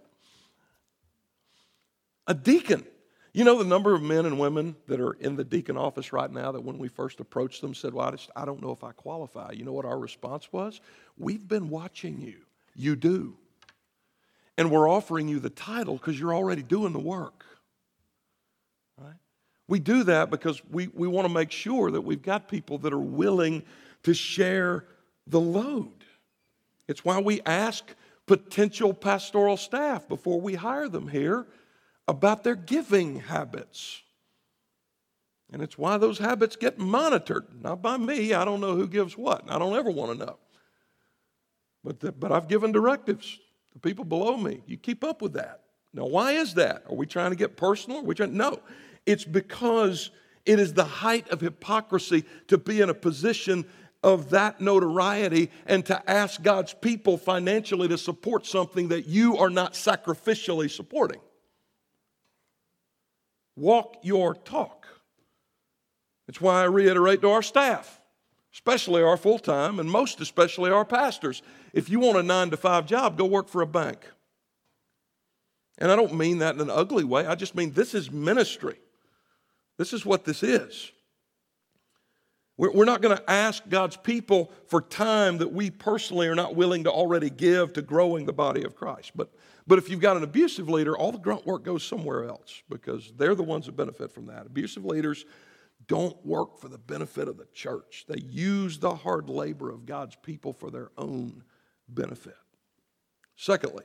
A 2.27 2.33
deacon. 2.33 2.85
You 3.33 3.45
know 3.45 3.57
the 3.57 3.69
number 3.69 3.93
of 3.93 4.01
men 4.01 4.25
and 4.25 4.37
women 4.37 4.75
that 4.87 4.99
are 4.99 5.13
in 5.13 5.37
the 5.37 5.43
deacon 5.43 5.77
office 5.77 6.11
right 6.11 6.29
now 6.29 6.51
that 6.51 6.61
when 6.61 6.77
we 6.77 6.89
first 6.89 7.21
approached 7.21 7.61
them 7.61 7.73
said, 7.73 7.93
Well, 7.93 8.07
I, 8.07 8.11
just, 8.11 8.29
I 8.35 8.43
don't 8.43 8.61
know 8.61 8.71
if 8.71 8.83
I 8.83 8.91
qualify. 8.91 9.51
You 9.53 9.63
know 9.63 9.71
what 9.71 9.85
our 9.85 9.97
response 9.97 10.51
was? 10.51 10.81
We've 11.17 11.47
been 11.47 11.69
watching 11.69 12.19
you. 12.19 12.41
You 12.75 12.95
do. 12.95 13.37
And 14.57 14.69
we're 14.69 14.89
offering 14.89 15.29
you 15.29 15.39
the 15.39 15.49
title 15.49 15.95
because 15.95 16.19
you're 16.19 16.35
already 16.35 16.61
doing 16.61 16.91
the 16.91 16.99
work. 16.99 17.45
Right? 18.97 19.15
We 19.67 19.79
do 19.79 20.03
that 20.03 20.29
because 20.29 20.61
we, 20.69 20.87
we 20.87 21.07
want 21.07 21.25
to 21.25 21.33
make 21.33 21.51
sure 21.51 21.89
that 21.91 22.01
we've 22.01 22.21
got 22.21 22.49
people 22.49 22.77
that 22.79 22.91
are 22.91 22.99
willing 22.99 23.63
to 24.03 24.13
share 24.13 24.85
the 25.25 25.39
load. 25.39 26.03
It's 26.89 27.05
why 27.05 27.19
we 27.21 27.41
ask 27.43 27.95
potential 28.25 28.93
pastoral 28.93 29.55
staff 29.55 30.09
before 30.09 30.41
we 30.41 30.55
hire 30.55 30.89
them 30.89 31.07
here 31.07 31.47
about 32.07 32.43
their 32.43 32.55
giving 32.55 33.21
habits. 33.21 34.01
And 35.51 35.61
it's 35.61 35.77
why 35.77 35.97
those 35.97 36.17
habits 36.17 36.55
get 36.55 36.77
monitored, 36.77 37.45
not 37.61 37.81
by 37.81 37.97
me. 37.97 38.33
I 38.33 38.45
don't 38.45 38.61
know 38.61 38.75
who 38.75 38.87
gives 38.87 39.17
what. 39.17 39.43
I 39.49 39.59
don't 39.59 39.75
ever 39.75 39.91
want 39.91 40.17
to 40.17 40.25
know. 40.25 40.37
But, 41.83 41.99
the, 41.99 42.11
but 42.11 42.31
I've 42.31 42.47
given 42.47 42.71
directives 42.71 43.39
to 43.73 43.79
people 43.79 44.05
below 44.05 44.37
me. 44.37 44.61
You 44.65 44.77
keep 44.77 45.03
up 45.03 45.21
with 45.21 45.33
that. 45.33 45.61
Now, 45.93 46.05
why 46.05 46.33
is 46.33 46.53
that? 46.53 46.83
Are 46.89 46.95
we 46.95 47.05
trying 47.05 47.31
to 47.31 47.35
get 47.35 47.57
personal? 47.57 47.99
Are 47.99 48.03
we 48.03 48.15
trying? 48.15 48.37
No. 48.37 48.59
It's 49.05 49.25
because 49.25 50.11
it 50.45 50.59
is 50.59 50.73
the 50.73 50.85
height 50.85 51.29
of 51.29 51.41
hypocrisy 51.41 52.23
to 52.47 52.57
be 52.57 52.81
in 52.81 52.89
a 52.89 52.93
position 52.93 53.65
of 54.03 54.29
that 54.31 54.61
notoriety 54.61 55.51
and 55.65 55.85
to 55.85 56.09
ask 56.09 56.41
God's 56.41 56.73
people 56.73 57.17
financially 57.17 57.87
to 57.89 57.97
support 57.97 58.45
something 58.45 58.87
that 58.87 59.05
you 59.05 59.37
are 59.37 59.49
not 59.49 59.73
sacrificially 59.73 60.69
supporting. 60.71 61.19
Walk 63.61 63.97
your 64.01 64.33
talk. 64.33 64.87
It's 66.27 66.41
why 66.41 66.61
I 66.61 66.65
reiterate 66.65 67.21
to 67.21 67.29
our 67.29 67.43
staff, 67.43 68.01
especially 68.51 69.03
our 69.03 69.17
full 69.17 69.37
time 69.37 69.79
and 69.79 69.89
most 69.89 70.19
especially 70.19 70.71
our 70.71 70.83
pastors 70.83 71.43
if 71.71 71.87
you 71.87 71.99
want 71.99 72.17
a 72.17 72.23
nine 72.23 72.49
to 72.49 72.57
five 72.57 72.87
job, 72.87 73.19
go 73.19 73.25
work 73.25 73.47
for 73.47 73.61
a 73.61 73.67
bank. 73.67 73.99
And 75.77 75.91
I 75.91 75.95
don't 75.95 76.15
mean 76.15 76.39
that 76.39 76.55
in 76.55 76.61
an 76.61 76.71
ugly 76.71 77.03
way, 77.03 77.27
I 77.27 77.35
just 77.35 77.53
mean 77.53 77.71
this 77.73 77.93
is 77.93 78.11
ministry. 78.11 78.79
This 79.77 79.93
is 79.93 80.07
what 80.07 80.25
this 80.25 80.41
is. 80.41 80.91
We're 82.57 82.85
not 82.85 83.01
going 83.01 83.15
to 83.15 83.29
ask 83.29 83.69
God's 83.69 83.97
people 83.97 84.51
for 84.67 84.81
time 84.81 85.37
that 85.37 85.53
we 85.53 85.69
personally 85.69 86.27
are 86.27 86.35
not 86.35 86.55
willing 86.55 86.83
to 86.85 86.91
already 86.91 87.29
give 87.29 87.73
to 87.73 87.83
growing 87.83 88.25
the 88.25 88.33
body 88.33 88.63
of 88.63 88.75
Christ. 88.75 89.11
But, 89.15 89.31
but 89.67 89.77
if 89.77 89.89
you've 89.89 89.99
got 89.99 90.17
an 90.17 90.23
abusive 90.23 90.69
leader, 90.69 90.97
all 90.97 91.11
the 91.11 91.17
grunt 91.17 91.45
work 91.45 91.63
goes 91.63 91.83
somewhere 91.83 92.25
else 92.25 92.61
because 92.69 93.13
they're 93.17 93.35
the 93.35 93.43
ones 93.43 93.65
that 93.65 93.75
benefit 93.75 94.11
from 94.11 94.25
that. 94.27 94.45
Abusive 94.45 94.85
leaders 94.85 95.25
don't 95.87 96.23
work 96.25 96.59
for 96.59 96.67
the 96.67 96.77
benefit 96.77 97.27
of 97.27 97.37
the 97.37 97.47
church, 97.53 98.05
they 98.07 98.21
use 98.21 98.77
the 98.77 98.93
hard 98.93 99.29
labor 99.29 99.69
of 99.69 99.85
God's 99.85 100.15
people 100.15 100.53
for 100.53 100.69
their 100.69 100.89
own 100.97 101.43
benefit. 101.89 102.37
Secondly, 103.35 103.83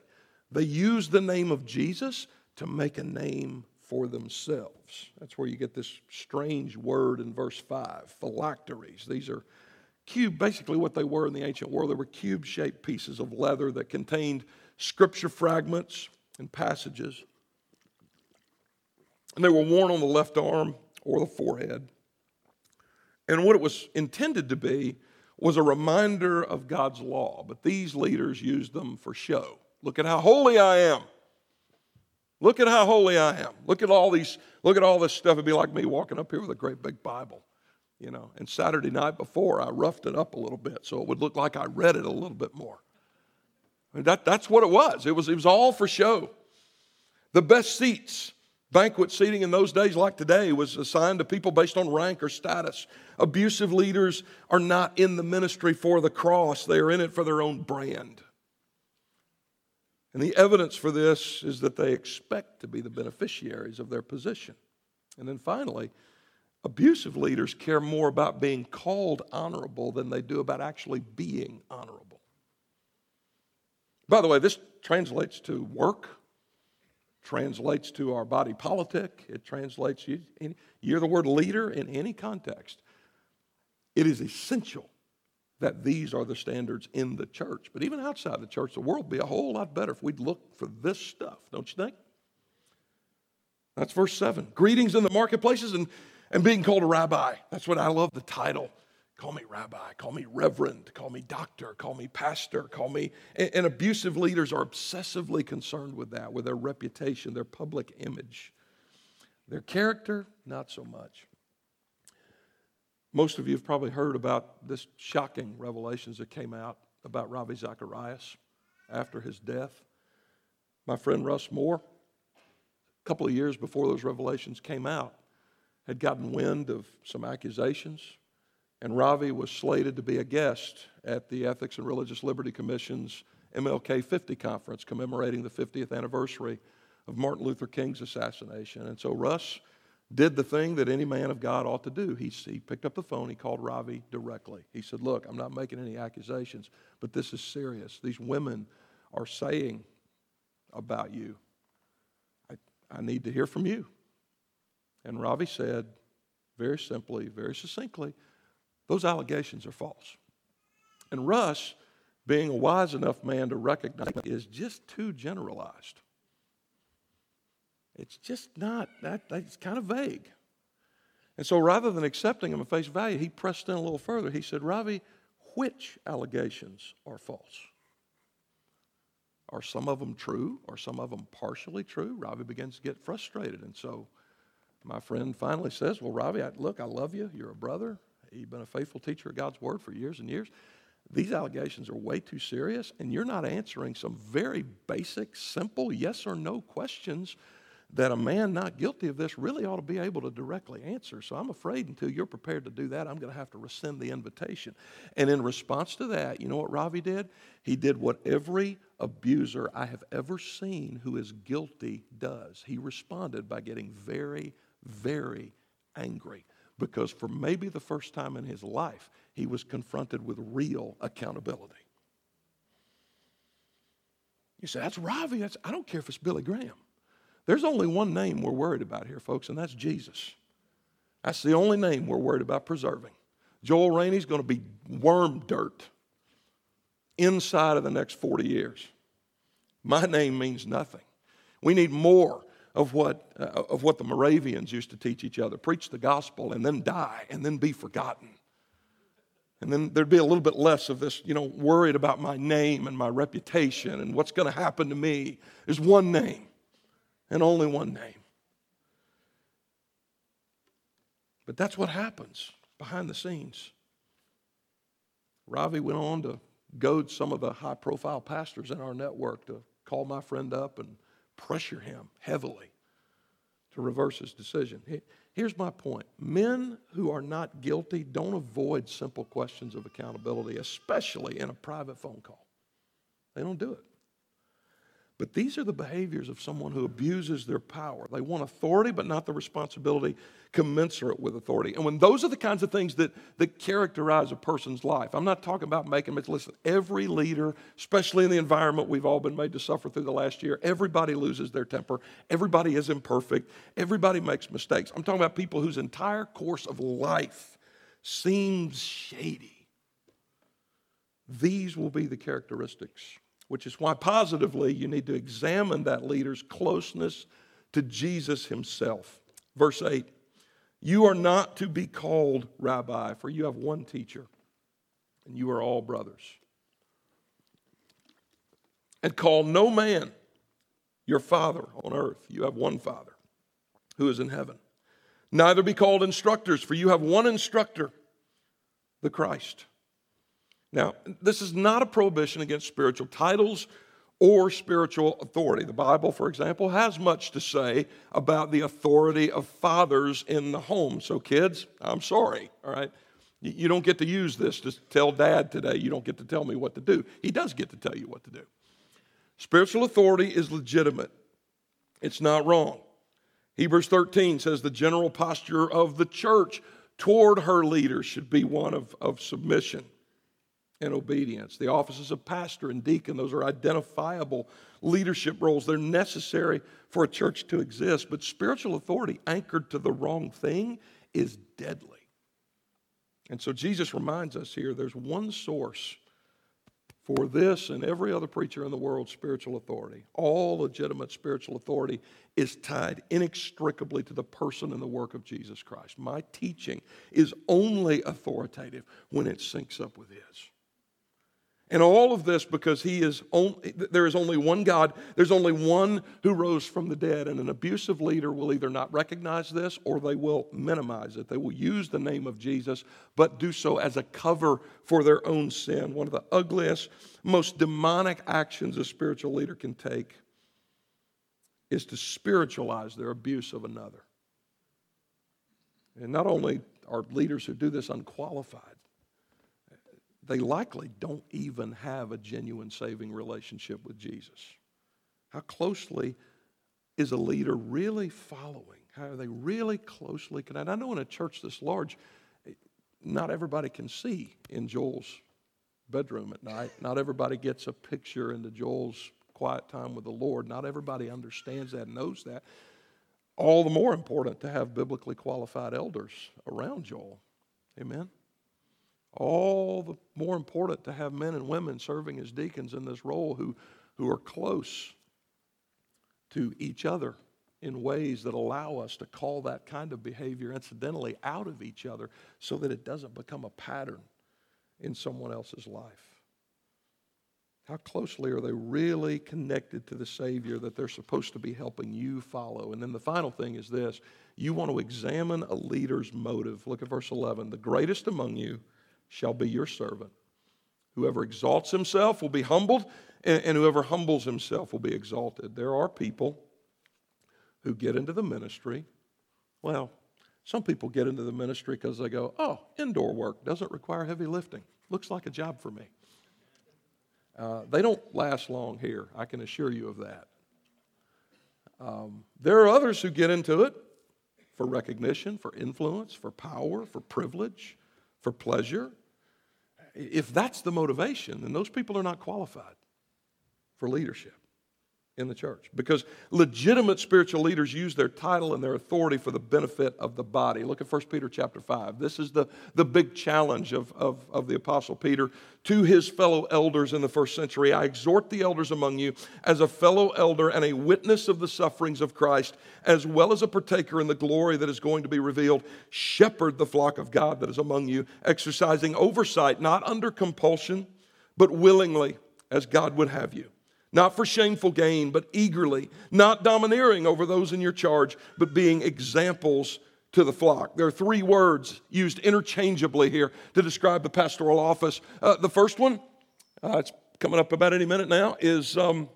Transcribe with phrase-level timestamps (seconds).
[0.53, 5.11] they use the name of Jesus to make a name for themselves.
[5.19, 9.07] That's where you get this strange word in verse 5 phylacteries.
[9.09, 9.45] These are
[10.07, 11.91] cube, basically what they were in the ancient world.
[11.91, 14.45] They were cube shaped pieces of leather that contained
[14.77, 16.09] scripture fragments
[16.39, 17.23] and passages.
[19.35, 21.89] And they were worn on the left arm or the forehead.
[23.29, 24.97] And what it was intended to be
[25.39, 29.59] was a reminder of God's law, but these leaders used them for show.
[29.83, 31.03] Look at how holy I am.
[32.41, 33.53] Look at how holy I am.
[33.67, 35.33] Look at all these, look at all this stuff.
[35.33, 37.43] It'd be like me walking up here with a great big Bible,
[37.99, 38.31] you know.
[38.37, 41.37] And Saturday night before, I roughed it up a little bit so it would look
[41.37, 42.81] like I read it a little bit more.
[43.95, 45.07] That, that's what it was.
[45.07, 46.31] It was, it was all for show.
[47.33, 48.33] The best seats,
[48.73, 52.29] banquet seating in those days, like today, was assigned to people based on rank or
[52.29, 52.87] status.
[53.19, 57.25] Abusive leaders are not in the ministry for the cross, they are in it for
[57.25, 58.23] their own brand.
[60.17, 64.01] And the evidence for this is that they expect to be the beneficiaries of their
[64.01, 64.55] position.
[65.19, 65.91] And then finally,
[66.65, 72.16] abusive leaders care more about being called honorable than they do about actually being honorable.
[74.09, 76.09] By the way, this translates to work,
[77.23, 79.25] translates to our body politic.
[79.29, 82.83] It translates, you, you hear the word leader in any context.
[83.97, 84.89] It is essential
[85.59, 87.71] that these are the standards in the church.
[87.73, 90.21] But even outside the church, the world would be a whole lot better if we'd
[90.21, 91.95] look for this stuff, don't you think?
[93.75, 94.49] That's verse 7.
[94.55, 95.89] Greetings in the marketplaces and,
[96.31, 97.35] and being called a rabbi.
[97.51, 98.71] That's what I love the title.
[99.17, 103.13] Call me rabbi, call me reverend, call me doctor, call me pastor, call me.
[103.35, 108.53] And, and abusive leaders are obsessively concerned with that, with their reputation, their public image.
[109.49, 111.27] Their character, not so much.
[113.15, 117.55] Most of you have probably heard about this shocking revelations that came out about Ravi
[117.55, 118.37] Zacharias
[118.93, 119.83] after his death.
[120.87, 121.81] My friend Russ Moore,
[122.37, 125.15] a couple of years before those revelations came out,
[125.87, 128.03] had gotten wind of some accusations,
[128.83, 133.25] and Ravi was slated to be a guest at the Ethics and Religious Liberty Commission's
[133.55, 136.59] MLK 50 conference commemorating the 50th anniversary
[137.09, 138.87] of Martin Luther King's assassination.
[138.87, 139.61] And so Russ
[140.15, 142.15] did the thing that any man of God ought to do.
[142.15, 144.63] He, he picked up the phone, he called Ravi directly.
[144.73, 147.99] He said, Look, I'm not making any accusations, but this is serious.
[148.03, 148.67] These women
[149.13, 149.85] are saying
[150.73, 151.37] about you
[152.91, 153.87] I need to hear from you.
[155.05, 155.87] And Ravi said,
[156.59, 158.15] very simply, very succinctly,
[158.89, 160.17] those allegations are false.
[161.11, 161.75] And Russ,
[162.27, 166.01] being a wise enough man to recognize is just too generalized.
[167.99, 170.31] It's just not, that, it's kind of vague.
[171.39, 174.31] And so rather than accepting him at face value, he pressed in a little further.
[174.31, 175.03] He said, Ravi,
[175.55, 177.61] which allegations are false?
[179.51, 180.61] Are some of them true?
[180.69, 182.17] Are some of them partially true?
[182.19, 183.63] Ravi begins to get frustrated.
[183.63, 184.09] And so
[184.83, 187.31] my friend finally says, Well, Ravi, I, look, I love you.
[187.33, 187.99] You're a brother.
[188.33, 190.49] You've been a faithful teacher of God's word for years and years.
[191.11, 196.27] These allegations are way too serious, and you're not answering some very basic, simple yes
[196.27, 197.37] or no questions
[197.93, 201.23] that a man not guilty of this really ought to be able to directly answer.
[201.23, 204.01] So I'm afraid until you're prepared to do that, I'm going to have to rescind
[204.01, 204.75] the invitation.
[205.17, 207.29] And in response to that, you know what Ravi did?
[207.63, 212.65] He did what every abuser I have ever seen who is guilty does.
[212.67, 214.53] He responded by getting very,
[214.85, 215.53] very
[215.97, 216.45] angry
[216.79, 221.75] because for maybe the first time in his life, he was confronted with real accountability.
[224.61, 225.39] You say, that's Ravi.
[225.39, 226.73] That's, I don't care if it's Billy Graham.
[227.47, 230.33] There's only one name we're worried about here, folks, and that's Jesus.
[231.23, 233.13] That's the only name we're worried about preserving.
[233.63, 235.85] Joel Rainey's going to be worm dirt
[237.19, 238.87] inside of the next 40 years.
[239.83, 241.01] My name means nothing.
[241.63, 242.46] We need more
[242.77, 246.53] of what, uh, of what the Moravians used to teach each other preach the gospel
[246.53, 248.29] and then die and then be forgotten.
[249.63, 252.37] And then there'd be a little bit less of this, you know, worried about my
[252.37, 255.39] name and my reputation and what's going to happen to me.
[255.65, 256.47] There's one name
[257.31, 258.21] and only one name.
[261.47, 263.71] But that's what happens behind the scenes.
[265.47, 266.39] Ravi went on to
[266.79, 270.79] goad some of the high profile pastors in our network to call my friend up
[270.79, 270.97] and
[271.37, 272.71] pressure him heavily
[273.75, 274.83] to reverse his decision.
[275.33, 281.39] Here's my point men who are not guilty don't avoid simple questions of accountability, especially
[281.39, 282.47] in a private phone call.
[283.35, 283.85] They don't do it.
[285.19, 288.07] But these are the behaviors of someone who abuses their power.
[288.13, 290.15] They want authority, but not the responsibility
[290.53, 291.75] commensurate with authority.
[291.75, 295.25] And when those are the kinds of things that, that characterize a person's life, I'm
[295.25, 296.25] not talking about making them.
[296.29, 300.13] Listen, every leader, especially in the environment we've all been made to suffer through the
[300.13, 302.01] last year, everybody loses their temper.
[302.29, 303.51] Everybody is imperfect.
[303.79, 304.93] Everybody makes mistakes.
[304.95, 307.57] I'm talking about people whose entire course of life
[308.03, 309.67] seems shady.
[311.27, 316.43] These will be the characteristics which is why positively you need to examine that leader's
[316.43, 317.27] closeness
[317.73, 319.21] to Jesus himself.
[319.57, 320.07] Verse 8
[320.81, 324.27] You are not to be called rabbi, for you have one teacher,
[325.27, 326.23] and you are all brothers.
[329.03, 330.11] And call no man
[331.07, 332.27] your father on earth.
[332.29, 333.13] You have one father
[333.97, 334.59] who is in heaven.
[335.31, 337.93] Neither be called instructors, for you have one instructor,
[339.03, 339.67] the Christ.
[340.73, 343.67] Now, this is not a prohibition against spiritual titles
[344.19, 345.65] or spiritual authority.
[345.65, 350.61] The Bible, for example, has much to say about the authority of fathers in the
[350.61, 351.01] home.
[351.01, 352.91] So, kids, I'm sorry, all right?
[353.43, 356.45] You don't get to use this to tell dad today, you don't get to tell
[356.45, 357.05] me what to do.
[357.23, 358.43] He does get to tell you what to do.
[359.37, 361.11] Spiritual authority is legitimate,
[362.01, 362.81] it's not wrong.
[363.57, 366.63] Hebrews 13 says the general posture of the church
[366.99, 369.85] toward her leaders should be one of, of submission.
[370.81, 371.57] And obedience.
[371.57, 374.49] The offices of pastor and deacon, those are identifiable
[374.83, 375.65] leadership roles.
[375.65, 376.61] They're necessary
[376.91, 380.79] for a church to exist, but spiritual authority anchored to the wrong thing
[381.15, 381.91] is deadly.
[383.31, 385.97] And so Jesus reminds us here there's one source
[387.07, 390.05] for this and every other preacher in the world spiritual authority.
[390.15, 392.01] All legitimate spiritual authority
[392.37, 395.99] is tied inextricably to the person and the work of Jesus Christ.
[395.99, 400.51] My teaching is only authoritative when it syncs up with His.
[401.69, 405.51] And all of this because he is only, there is only one God, there's only
[405.51, 407.27] one who rose from the dead.
[407.27, 411.29] And an abusive leader will either not recognize this or they will minimize it.
[411.29, 412.85] They will use the name of Jesus,
[413.17, 415.93] but do so as a cover for their own sin.
[415.93, 416.89] One of the ugliest,
[417.25, 420.15] most demonic actions a spiritual leader can take
[421.69, 424.05] is to spiritualize their abuse of another.
[426.01, 428.76] And not only are leaders who do this unqualified,
[430.27, 434.41] they likely don't even have a genuine saving relationship with Jesus.
[435.31, 436.17] How closely
[436.97, 438.81] is a leader really following?
[438.93, 440.71] How are they really closely connected?
[440.71, 441.99] I know in a church this large,
[443.05, 445.21] not everybody can see in Joel's
[445.91, 446.73] bedroom at night.
[446.81, 450.49] Not everybody gets a picture into Joel's quiet time with the Lord.
[450.49, 452.43] Not everybody understands that, knows that.
[453.37, 456.13] All the more important to have biblically qualified elders
[456.47, 457.21] around Joel.
[457.79, 458.09] Amen
[459.17, 463.35] all the more important to have men and women serving as deacons in this role
[463.35, 463.57] who,
[463.97, 464.93] who are close
[466.31, 467.17] to each other
[467.63, 471.87] in ways that allow us to call that kind of behavior incidentally out of each
[471.87, 474.01] other so that it doesn't become a pattern
[474.81, 476.17] in someone else's life.
[477.65, 481.93] How closely are they really connected to the Savior that they're supposed to be helping
[481.93, 482.73] you follow?
[482.73, 484.01] And then the final thing is this
[484.37, 486.67] you want to examine a leader's motive.
[486.67, 487.51] Look at verse 11.
[487.51, 488.61] The greatest among you
[489.09, 490.11] shall be your servant.
[490.95, 492.87] Whoever exalts himself will be humbled,
[493.23, 495.55] and, whoever humbles himself will be exalted.
[495.55, 496.43] There are people
[497.63, 498.85] who get into the ministry.
[499.63, 499.91] Well,
[500.45, 504.27] some people get into the ministry because they go, oh, indoor work doesn't require heavy
[504.27, 504.63] lifting.
[504.91, 505.89] Looks like a job for me.
[507.37, 510.29] Uh, they don't last long here, I can assure you of that.
[511.79, 513.75] Um, there are others who get into it
[514.57, 517.77] for recognition, for influence, for power, for privilege
[518.27, 518.91] for pleasure,
[519.95, 522.75] if that's the motivation, then those people are not qualified
[523.77, 524.35] for leadership
[525.19, 525.71] in the church.
[525.75, 530.23] Because legitimate spiritual leaders use their title and their authority for the benefit of the
[530.23, 530.63] body.
[530.63, 534.47] Look at 1 peter chapter 5 this is the, the big challenge of, of, of
[534.47, 535.31] the apostle peter.
[535.65, 539.61] To his fellow elders in the first century i exhort the elders among you as
[539.61, 543.49] a fellow elder and a witness of the sufferings of christ as well as a
[543.49, 547.41] partaker in the glory that is going to be revealed shepherd the flock of god
[547.41, 550.87] that is among you exercising oversight not under compulsion
[551.37, 552.19] but willingly
[552.51, 553.51] as god would have you
[553.97, 558.83] not for shameful gain, but eagerly, not domineering over those in your charge, but being
[558.83, 559.79] examples
[560.13, 560.77] to the flock.
[560.77, 565.01] There are three words used interchangeably here to describe the pastoral office.
[565.23, 565.99] Uh, the first one,
[566.63, 569.09] uh, it's coming up about any minute now, is, um,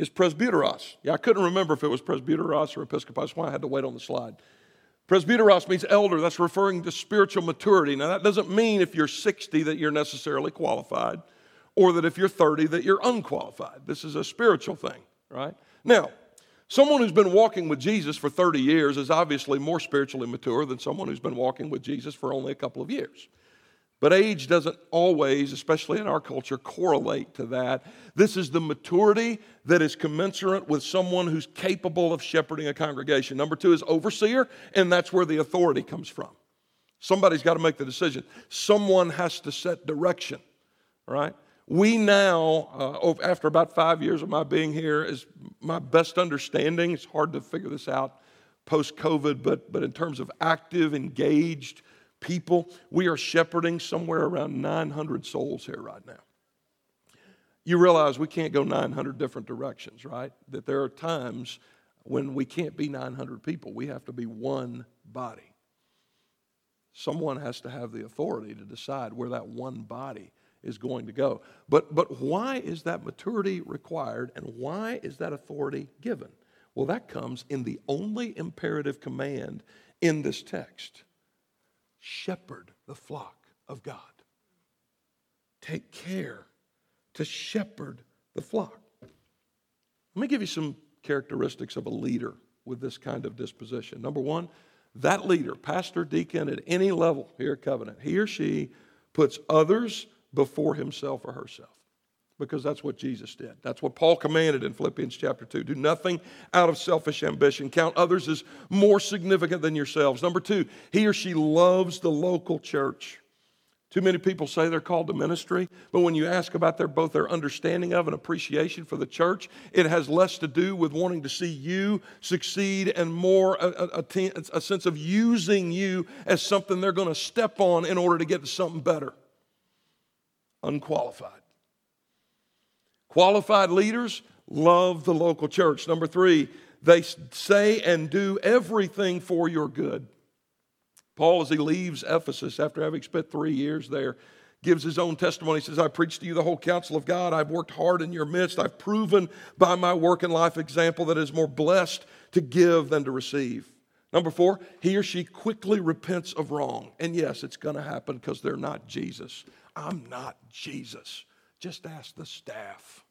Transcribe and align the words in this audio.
is 0.00 0.10
presbyteros. 0.10 0.96
Yeah, 1.04 1.12
I 1.12 1.16
couldn't 1.16 1.44
remember 1.44 1.74
if 1.74 1.84
it 1.84 1.88
was 1.88 2.02
presbyteros 2.02 2.76
or 2.76 2.82
episcopos. 2.82 3.36
Why 3.36 3.46
I 3.46 3.50
had 3.52 3.62
to 3.62 3.68
wait 3.68 3.84
on 3.84 3.94
the 3.94 4.00
slide. 4.00 4.34
Presbyteros 5.08 5.68
means 5.68 5.84
elder. 5.88 6.20
That's 6.20 6.38
referring 6.38 6.82
to 6.82 6.92
spiritual 6.92 7.42
maturity. 7.42 7.94
Now, 7.94 8.08
that 8.08 8.22
doesn't 8.22 8.50
mean 8.50 8.80
if 8.80 8.94
you're 8.94 9.08
60 9.08 9.62
that 9.62 9.78
you're 9.78 9.92
necessarily 9.92 10.50
qualified 10.50 11.22
or 11.76 11.92
that 11.92 12.04
if 12.04 12.18
you're 12.18 12.28
30 12.28 12.66
that 12.68 12.82
you're 12.82 13.00
unqualified. 13.04 13.82
This 13.86 14.02
is 14.02 14.16
a 14.16 14.24
spiritual 14.24 14.74
thing, 14.74 15.00
right? 15.30 15.54
Now, 15.84 16.10
someone 16.68 17.00
who's 17.00 17.12
been 17.12 17.32
walking 17.32 17.68
with 17.68 17.78
Jesus 17.78 18.16
for 18.16 18.28
30 18.28 18.60
years 18.60 18.96
is 18.96 19.10
obviously 19.10 19.60
more 19.60 19.78
spiritually 19.78 20.26
mature 20.26 20.64
than 20.64 20.80
someone 20.80 21.06
who's 21.06 21.20
been 21.20 21.36
walking 21.36 21.70
with 21.70 21.82
Jesus 21.82 22.14
for 22.14 22.32
only 22.32 22.50
a 22.50 22.56
couple 22.56 22.82
of 22.82 22.90
years. 22.90 23.28
But 24.00 24.12
age 24.12 24.46
doesn't 24.46 24.76
always, 24.90 25.52
especially 25.52 26.00
in 26.00 26.06
our 26.06 26.20
culture, 26.20 26.58
correlate 26.58 27.34
to 27.34 27.46
that. 27.46 27.84
This 28.14 28.36
is 28.36 28.50
the 28.50 28.60
maturity 28.60 29.38
that 29.64 29.80
is 29.80 29.96
commensurate 29.96 30.68
with 30.68 30.82
someone 30.82 31.26
who's 31.26 31.46
capable 31.46 32.12
of 32.12 32.22
shepherding 32.22 32.68
a 32.68 32.74
congregation. 32.74 33.38
Number 33.38 33.56
two 33.56 33.72
is 33.72 33.82
overseer, 33.86 34.48
and 34.74 34.92
that's 34.92 35.12
where 35.12 35.24
the 35.24 35.38
authority 35.38 35.82
comes 35.82 36.08
from. 36.08 36.28
Somebody's 37.00 37.42
got 37.42 37.54
to 37.54 37.60
make 37.60 37.78
the 37.78 37.84
decision. 37.86 38.22
Someone 38.50 39.08
has 39.10 39.40
to 39.40 39.52
set 39.52 39.86
direction, 39.86 40.40
right? 41.06 41.34
We 41.66 41.96
now, 41.96 42.68
uh, 43.02 43.14
after 43.22 43.48
about 43.48 43.74
five 43.74 44.02
years 44.02 44.22
of 44.22 44.28
my 44.28 44.44
being 44.44 44.72
here, 44.72 45.04
is 45.04 45.26
my 45.60 45.78
best 45.78 46.18
understanding. 46.18 46.90
It's 46.90 47.04
hard 47.06 47.32
to 47.32 47.40
figure 47.40 47.70
this 47.70 47.88
out 47.88 48.20
post 48.66 48.96
COVID, 48.96 49.42
but, 49.42 49.72
but 49.72 49.82
in 49.82 49.92
terms 49.92 50.20
of 50.20 50.30
active, 50.40 50.94
engaged, 50.94 51.82
people. 52.26 52.68
We 52.90 53.06
are 53.06 53.16
shepherding 53.16 53.78
somewhere 53.78 54.24
around 54.24 54.60
900 54.60 55.24
souls 55.24 55.64
here 55.64 55.80
right 55.80 56.04
now. 56.04 56.18
You 57.64 57.78
realize 57.78 58.18
we 58.18 58.26
can't 58.26 58.52
go 58.52 58.64
900 58.64 59.16
different 59.16 59.46
directions, 59.46 60.04
right? 60.04 60.32
That 60.48 60.66
there 60.66 60.82
are 60.82 60.88
times 60.88 61.60
when 62.02 62.34
we 62.34 62.44
can't 62.44 62.76
be 62.76 62.88
900 62.88 63.42
people. 63.42 63.72
We 63.72 63.86
have 63.86 64.04
to 64.06 64.12
be 64.12 64.26
one 64.26 64.86
body. 65.04 65.54
Someone 66.92 67.36
has 67.36 67.60
to 67.60 67.70
have 67.70 67.92
the 67.92 68.04
authority 68.04 68.54
to 68.54 68.64
decide 68.64 69.12
where 69.12 69.28
that 69.28 69.46
one 69.46 69.82
body 69.82 70.32
is 70.64 70.78
going 70.78 71.06
to 71.06 71.12
go. 71.12 71.42
But, 71.68 71.94
but 71.94 72.20
why 72.20 72.56
is 72.56 72.82
that 72.84 73.04
maturity 73.04 73.60
required 73.60 74.32
and 74.34 74.46
why 74.56 74.98
is 75.02 75.18
that 75.18 75.32
authority 75.32 75.90
given? 76.00 76.30
Well, 76.74 76.86
that 76.86 77.08
comes 77.08 77.44
in 77.48 77.62
the 77.62 77.80
only 77.86 78.36
imperative 78.36 79.00
command 79.00 79.62
in 80.00 80.22
this 80.22 80.42
text 80.42 81.04
shepherd 82.06 82.70
the 82.86 82.94
flock 82.94 83.48
of 83.66 83.82
God. 83.82 83.98
Take 85.60 85.90
care 85.90 86.46
to 87.14 87.24
shepherd 87.24 88.00
the 88.34 88.42
flock. 88.42 88.78
Let 89.02 90.20
me 90.20 90.28
give 90.28 90.40
you 90.40 90.46
some 90.46 90.76
characteristics 91.02 91.74
of 91.74 91.86
a 91.86 91.90
leader 91.90 92.34
with 92.64 92.80
this 92.80 92.96
kind 92.96 93.26
of 93.26 93.34
disposition. 93.34 94.00
Number 94.00 94.20
one, 94.20 94.48
that 94.94 95.26
leader, 95.26 95.56
pastor, 95.56 96.04
deacon 96.04 96.48
at 96.48 96.60
any 96.66 96.92
level 96.92 97.28
here 97.38 97.54
at 97.54 97.62
Covenant, 97.62 97.98
he 98.00 98.18
or 98.18 98.26
she 98.28 98.70
puts 99.12 99.40
others 99.48 100.06
before 100.32 100.74
himself 100.76 101.22
or 101.24 101.32
herself 101.32 101.75
because 102.38 102.62
that's 102.62 102.84
what 102.84 102.96
Jesus 102.96 103.34
did. 103.34 103.54
That's 103.62 103.82
what 103.82 103.94
Paul 103.94 104.16
commanded 104.16 104.62
in 104.62 104.72
Philippians 104.72 105.16
chapter 105.16 105.44
2. 105.44 105.64
Do 105.64 105.74
nothing 105.74 106.20
out 106.52 106.68
of 106.68 106.76
selfish 106.76 107.22
ambition. 107.22 107.70
Count 107.70 107.96
others 107.96 108.28
as 108.28 108.44
more 108.68 109.00
significant 109.00 109.62
than 109.62 109.74
yourselves. 109.74 110.22
Number 110.22 110.40
two, 110.40 110.66
he 110.92 111.06
or 111.06 111.12
she 111.12 111.34
loves 111.34 112.00
the 112.00 112.10
local 112.10 112.58
church. 112.58 113.20
Too 113.88 114.02
many 114.02 114.18
people 114.18 114.46
say 114.46 114.68
they're 114.68 114.80
called 114.80 115.06
to 115.06 115.14
ministry, 115.14 115.70
but 115.92 116.00
when 116.00 116.14
you 116.14 116.26
ask 116.26 116.54
about 116.54 116.76
their 116.76 116.88
both 116.88 117.12
their 117.12 117.30
understanding 117.30 117.94
of 117.94 118.08
and 118.08 118.14
appreciation 118.14 118.84
for 118.84 118.96
the 118.96 119.06
church, 119.06 119.48
it 119.72 119.86
has 119.86 120.08
less 120.08 120.36
to 120.38 120.48
do 120.48 120.76
with 120.76 120.92
wanting 120.92 121.22
to 121.22 121.28
see 121.30 121.46
you 121.46 122.02
succeed 122.20 122.88
and 122.88 123.14
more 123.14 123.56
a, 123.58 123.88
a, 123.94 124.04
a 124.52 124.60
sense 124.60 124.84
of 124.84 124.98
using 124.98 125.70
you 125.72 126.04
as 126.26 126.42
something 126.42 126.80
they're 126.80 126.92
going 126.92 127.08
to 127.08 127.14
step 127.14 127.58
on 127.58 127.86
in 127.86 127.96
order 127.96 128.18
to 128.18 128.26
get 128.26 128.42
to 128.42 128.46
something 128.46 128.80
better. 128.80 129.14
Unqualified. 130.62 131.45
Qualified 133.16 133.70
leaders 133.70 134.20
love 134.46 135.04
the 135.04 135.14
local 135.14 135.48
church. 135.48 135.88
Number 135.88 136.06
three, 136.06 136.50
they 136.82 137.00
say 137.00 137.80
and 137.80 138.10
do 138.10 138.38
everything 138.42 139.20
for 139.20 139.48
your 139.48 139.68
good. 139.68 140.06
Paul, 141.16 141.40
as 141.40 141.48
he 141.48 141.56
leaves 141.56 142.04
Ephesus 142.06 142.60
after 142.60 142.82
having 142.82 143.00
spent 143.00 143.30
three 143.30 143.54
years 143.54 143.88
there, 143.88 144.18
gives 144.62 144.82
his 144.82 144.98
own 144.98 145.16
testimony. 145.16 145.60
He 145.60 145.64
says, 145.64 145.78
I 145.78 145.88
preached 145.88 146.20
to 146.20 146.26
you 146.26 146.34
the 146.34 146.42
whole 146.42 146.58
counsel 146.58 146.94
of 146.94 147.06
God. 147.06 147.32
I've 147.32 147.48
worked 147.48 147.70
hard 147.70 148.02
in 148.02 148.12
your 148.12 148.26
midst. 148.26 148.58
I've 148.58 148.76
proven 148.76 149.30
by 149.56 149.76
my 149.76 149.94
work 149.94 150.22
and 150.22 150.30
life 150.30 150.58
example 150.58 151.06
that 151.06 151.16
it 151.16 151.22
is 151.22 151.32
more 151.32 151.48
blessed 151.48 152.04
to 152.32 152.42
give 152.42 152.90
than 152.90 153.04
to 153.04 153.10
receive. 153.10 153.66
Number 154.12 154.30
four, 154.30 154.60
he 154.82 154.94
or 154.94 155.02
she 155.02 155.24
quickly 155.24 155.80
repents 155.80 156.34
of 156.34 156.50
wrong. 156.50 156.92
And 157.00 157.16
yes, 157.16 157.44
it's 157.44 157.56
going 157.56 157.76
to 157.76 157.82
happen 157.82 158.18
because 158.18 158.42
they're 158.42 158.58
not 158.58 158.86
Jesus. 158.86 159.46
I'm 159.74 160.04
not 160.10 160.36
Jesus. 160.50 161.24
Just 161.58 161.86
ask 161.86 162.14
the 162.14 162.26
staff. 162.26 163.05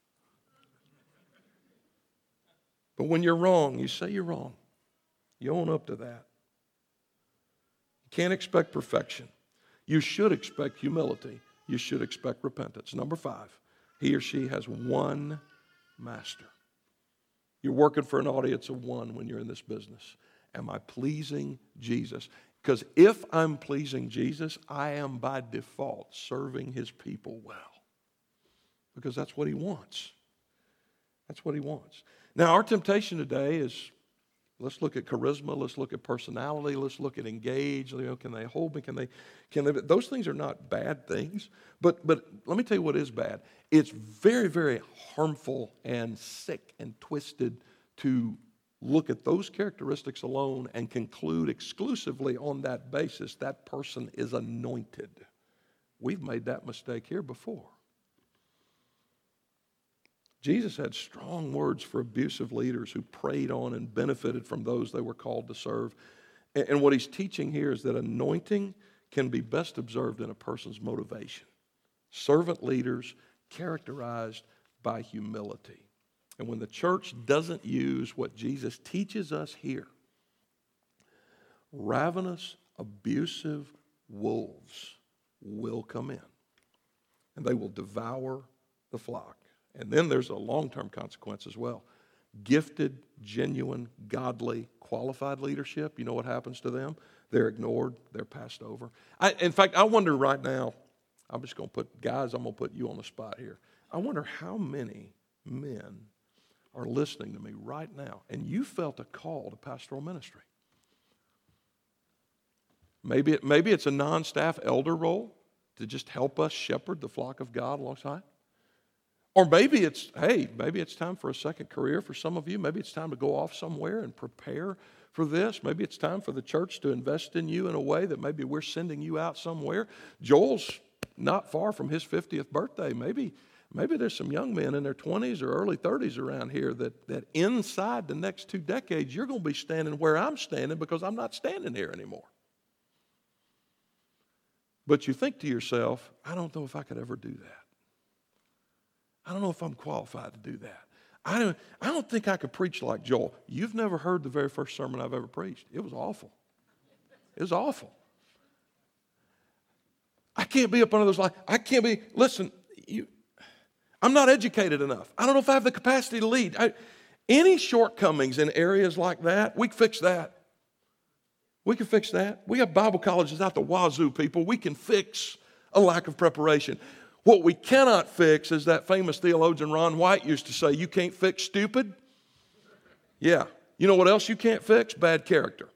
But 2.97 3.05
when 3.05 3.23
you're 3.23 3.35
wrong, 3.35 3.79
you 3.79 3.87
say 3.87 4.09
you're 4.09 4.23
wrong. 4.23 4.53
You 5.39 5.51
own 5.51 5.69
up 5.69 5.87
to 5.87 5.95
that. 5.97 6.25
You 8.03 8.09
can't 8.11 8.33
expect 8.33 8.71
perfection. 8.71 9.27
You 9.85 9.99
should 9.99 10.31
expect 10.31 10.79
humility. 10.79 11.41
You 11.67 11.77
should 11.77 12.01
expect 12.01 12.43
repentance. 12.43 12.93
Number 12.93 13.15
five, 13.15 13.49
he 13.99 14.15
or 14.15 14.21
she 14.21 14.47
has 14.47 14.67
one 14.67 15.39
master. 15.99 16.45
You're 17.61 17.73
working 17.73 18.03
for 18.03 18.19
an 18.19 18.27
audience 18.27 18.69
of 18.69 18.83
one 18.83 19.15
when 19.15 19.27
you're 19.27 19.39
in 19.39 19.47
this 19.47 19.61
business. 19.61 20.15
Am 20.53 20.69
I 20.69 20.77
pleasing 20.77 21.59
Jesus? 21.79 22.29
Because 22.61 22.83
if 22.95 23.23
I'm 23.31 23.57
pleasing 23.57 24.09
Jesus, 24.09 24.57
I 24.69 24.91
am 24.91 25.17
by 25.17 25.41
default 25.51 26.15
serving 26.15 26.73
his 26.73 26.89
people 26.89 27.39
well. 27.43 27.55
Because 28.95 29.15
that's 29.15 29.35
what 29.35 29.47
he 29.47 29.53
wants. 29.53 30.11
That's 31.27 31.43
what 31.43 31.53
he 31.55 31.61
wants. 31.61 32.03
Now, 32.35 32.53
our 32.53 32.63
temptation 32.63 33.17
today 33.17 33.55
is 33.55 33.91
let's 34.59 34.81
look 34.81 34.97
at 34.97 35.05
charisma, 35.05 35.55
let's 35.55 35.77
look 35.77 35.93
at 35.93 36.03
personality, 36.03 36.75
let's 36.75 36.99
look 36.99 37.17
at 37.17 37.25
engage. 37.25 37.93
You 37.93 38.01
know, 38.01 38.15
can 38.15 38.31
they 38.31 38.43
hold 38.43 38.75
me? 38.75 38.81
Can 38.81 38.95
they? 38.95 39.07
Can 39.51 39.63
they? 39.63 39.71
Those 39.71 40.07
things 40.07 40.27
are 40.27 40.33
not 40.33 40.69
bad 40.69 41.07
things, 41.07 41.49
but 41.79 42.05
but 42.05 42.25
let 42.45 42.57
me 42.57 42.63
tell 42.63 42.75
you 42.75 42.81
what 42.81 42.97
is 42.97 43.09
bad. 43.09 43.41
It's 43.71 43.89
very 43.89 44.49
very 44.49 44.81
harmful 45.15 45.73
and 45.85 46.17
sick 46.17 46.73
and 46.79 46.99
twisted 46.99 47.61
to 47.97 48.37
look 48.81 49.09
at 49.09 49.23
those 49.23 49.49
characteristics 49.49 50.23
alone 50.23 50.67
and 50.73 50.89
conclude 50.89 51.49
exclusively 51.49 52.37
on 52.37 52.61
that 52.61 52.91
basis 52.91 53.35
that 53.35 53.65
person 53.65 54.11
is 54.13 54.33
anointed. 54.33 55.09
We've 55.99 56.21
made 56.21 56.45
that 56.45 56.67
mistake 56.67 57.07
here 57.07 57.23
before. 57.23 57.69
Jesus 60.45 60.77
had 60.77 60.93
strong 60.93 61.51
words 61.51 61.81
for 61.81 61.99
abusive 61.99 62.51
leaders 62.51 62.91
who 62.91 63.01
preyed 63.01 63.49
on 63.49 63.73
and 63.73 63.91
benefited 63.91 64.45
from 64.45 64.63
those 64.63 64.91
they 64.91 65.01
were 65.01 65.15
called 65.15 65.47
to 65.47 65.55
serve. 65.55 65.95
And 66.53 66.81
what 66.81 66.93
he's 66.93 67.07
teaching 67.07 67.51
here 67.51 67.71
is 67.71 67.81
that 67.81 67.95
anointing 67.95 68.75
can 69.09 69.29
be 69.29 69.41
best 69.41 69.79
observed 69.79 70.21
in 70.21 70.29
a 70.29 70.35
person's 70.35 70.79
motivation. 70.79 71.47
Servant 72.11 72.63
leaders 72.63 73.15
characterized 73.49 74.43
by 74.83 75.01
humility. 75.01 75.81
And 76.37 76.47
when 76.47 76.59
the 76.59 76.67
church 76.67 77.15
doesn't 77.25 77.65
use 77.65 78.15
what 78.15 78.35
Jesus 78.35 78.77
teaches 78.77 79.31
us 79.31 79.55
here, 79.55 79.87
ravenous, 81.71 82.55
abusive 82.77 83.73
wolves 84.07 84.93
will 85.41 85.81
come 85.81 86.11
in 86.11 86.21
and 87.35 87.43
they 87.43 87.55
will 87.55 87.69
devour 87.69 88.43
the 88.91 88.99
flock. 88.99 89.37
And 89.77 89.91
then 89.91 90.09
there's 90.09 90.29
a 90.29 90.35
long 90.35 90.69
term 90.69 90.89
consequence 90.89 91.47
as 91.47 91.57
well. 91.57 91.83
Gifted, 92.43 92.97
genuine, 93.21 93.89
godly, 94.07 94.67
qualified 94.79 95.39
leadership, 95.39 95.97
you 95.97 96.05
know 96.05 96.13
what 96.13 96.25
happens 96.25 96.59
to 96.61 96.69
them? 96.69 96.95
They're 97.31 97.47
ignored, 97.47 97.95
they're 98.13 98.25
passed 98.25 98.61
over. 98.61 98.91
I, 99.19 99.31
in 99.39 99.51
fact, 99.51 99.75
I 99.75 99.83
wonder 99.83 100.15
right 100.15 100.41
now, 100.41 100.73
I'm 101.29 101.41
just 101.41 101.55
going 101.55 101.69
to 101.69 101.73
put, 101.73 102.01
guys, 102.01 102.33
I'm 102.33 102.43
going 102.43 102.53
to 102.53 102.57
put 102.57 102.73
you 102.73 102.89
on 102.89 102.97
the 102.97 103.03
spot 103.03 103.35
here. 103.39 103.57
I 103.91 103.97
wonder 103.97 104.23
how 104.23 104.57
many 104.57 105.13
men 105.43 106.01
are 106.75 106.85
listening 106.85 107.33
to 107.33 107.39
me 107.39 107.51
right 107.55 107.89
now 107.95 108.21
and 108.29 108.45
you 108.45 108.63
felt 108.63 108.99
a 108.99 109.05
call 109.05 109.49
to 109.49 109.55
pastoral 109.55 110.01
ministry. 110.01 110.41
Maybe, 113.03 113.33
it, 113.33 113.43
maybe 113.43 113.71
it's 113.71 113.85
a 113.85 113.91
non 113.91 114.23
staff 114.23 114.59
elder 114.63 114.95
role 114.95 115.35
to 115.77 115.85
just 115.85 116.09
help 116.09 116.39
us 116.39 116.51
shepherd 116.51 117.01
the 117.01 117.09
flock 117.09 117.39
of 117.39 117.51
God 117.51 117.79
alongside. 117.79 118.23
Or 119.35 119.43
maybe 119.45 119.83
it's, 119.83 120.11
hey, 120.17 120.47
maybe 120.57 120.79
it's 120.79 120.95
time 120.95 121.17
for 121.17 121.29
a 121.29 121.35
second 121.35 121.69
career 121.69 122.01
for 122.01 122.13
some 122.13 122.37
of 122.37 122.47
you. 122.47 122.57
Maybe 122.57 122.79
it's 122.79 122.93
time 122.93 123.09
to 123.09 123.17
go 123.17 123.35
off 123.35 123.53
somewhere 123.53 123.99
and 123.99 124.15
prepare 124.15 124.77
for 125.11 125.25
this. 125.25 125.61
Maybe 125.61 125.83
it's 125.83 125.97
time 125.97 126.21
for 126.21 126.31
the 126.31 126.41
church 126.41 126.79
to 126.81 126.91
invest 126.91 127.35
in 127.35 127.49
you 127.49 127.67
in 127.67 127.75
a 127.75 127.79
way 127.79 128.05
that 128.05 128.21
maybe 128.21 128.45
we're 128.45 128.61
sending 128.61 129.01
you 129.01 129.19
out 129.19 129.37
somewhere. 129.37 129.87
Joel's 130.21 130.79
not 131.17 131.51
far 131.51 131.73
from 131.73 131.89
his 131.89 132.05
50th 132.05 132.49
birthday. 132.49 132.93
Maybe, 132.93 133.33
maybe 133.73 133.97
there's 133.97 134.15
some 134.15 134.31
young 134.31 134.53
men 134.53 134.73
in 134.73 134.83
their 134.83 134.93
20s 134.93 135.41
or 135.41 135.51
early 135.51 135.75
30s 135.75 136.17
around 136.17 136.51
here 136.51 136.73
that, 136.73 137.05
that 137.07 137.25
inside 137.33 138.07
the 138.07 138.15
next 138.15 138.47
two 138.47 138.59
decades, 138.59 139.13
you're 139.13 139.25
going 139.25 139.41
to 139.41 139.49
be 139.49 139.53
standing 139.53 139.97
where 139.97 140.17
I'm 140.17 140.37
standing 140.37 140.77
because 140.77 141.03
I'm 141.03 141.15
not 141.15 141.35
standing 141.35 141.75
here 141.75 141.91
anymore. 141.93 142.23
But 144.87 145.07
you 145.07 145.13
think 145.13 145.39
to 145.39 145.47
yourself, 145.47 146.09
I 146.23 146.35
don't 146.35 146.55
know 146.55 146.63
if 146.63 146.77
I 146.77 146.83
could 146.83 146.97
ever 146.97 147.17
do 147.17 147.31
that. 147.31 147.64
I 149.25 149.31
don't 149.31 149.41
know 149.41 149.49
if 149.49 149.61
I'm 149.61 149.73
qualified 149.73 150.33
to 150.33 150.51
do 150.51 150.57
that. 150.57 150.81
I 151.25 151.39
don't, 151.39 151.57
I 151.81 151.87
don't 151.87 152.07
think 152.07 152.27
I 152.27 152.37
could 152.37 152.53
preach 152.53 152.83
like 152.83 153.03
Joel. 153.03 153.33
You've 153.47 153.73
never 153.73 153.97
heard 153.97 154.21
the 154.21 154.29
very 154.29 154.49
first 154.49 154.75
sermon 154.75 155.01
I've 155.01 155.13
ever 155.13 155.27
preached. 155.27 155.65
It 155.73 155.83
was 155.83 155.93
awful. 155.93 156.31
It 157.35 157.41
was 157.41 157.51
awful. 157.51 157.91
I 160.35 160.43
can't 160.43 160.69
be 160.69 160.81
up 160.81 160.93
under 160.93 161.05
those 161.05 161.17
like 161.17 161.33
I 161.47 161.57
can't 161.57 161.83
be. 161.83 162.01
Listen, 162.13 162.51
you, 162.87 163.07
I'm 164.01 164.13
not 164.13 164.29
educated 164.29 164.81
enough. 164.81 165.11
I 165.17 165.25
don't 165.25 165.33
know 165.33 165.39
if 165.39 165.49
I 165.49 165.53
have 165.53 165.63
the 165.63 165.71
capacity 165.71 166.19
to 166.19 166.27
lead. 166.27 166.55
I, 166.57 166.73
any 167.27 167.57
shortcomings 167.57 168.37
in 168.37 168.51
areas 168.51 168.97
like 168.97 169.23
that, 169.23 169.57
we 169.57 169.67
can 169.67 169.77
fix 169.77 169.99
that. 170.01 170.41
We 171.63 171.75
can 171.75 171.87
fix 171.87 172.11
that. 172.11 172.43
We 172.45 172.59
have 172.59 172.73
Bible 172.73 172.99
colleges 172.99 173.41
out 173.41 173.55
the 173.55 173.61
wazoo, 173.61 174.11
people. 174.11 174.45
We 174.45 174.57
can 174.57 174.75
fix 174.75 175.37
a 175.73 175.79
lack 175.79 176.07
of 176.07 176.15
preparation. 176.15 176.77
What 177.25 177.41
we 177.41 177.55
cannot 177.55 178.07
fix 178.07 178.51
is 178.51 178.65
that 178.65 178.87
famous 178.87 179.17
theologian 179.17 179.71
Ron 179.71 179.97
White 179.97 180.25
used 180.25 180.45
to 180.45 180.53
say, 180.53 180.71
You 180.71 180.87
can't 180.87 181.13
fix 181.13 181.43
stupid. 181.43 181.93
Yeah. 183.19 183.45
You 183.79 183.87
know 183.87 183.95
what 183.95 184.07
else 184.07 184.29
you 184.29 184.35
can't 184.35 184.63
fix? 184.63 184.93
Bad 184.93 185.25
character. 185.25 185.69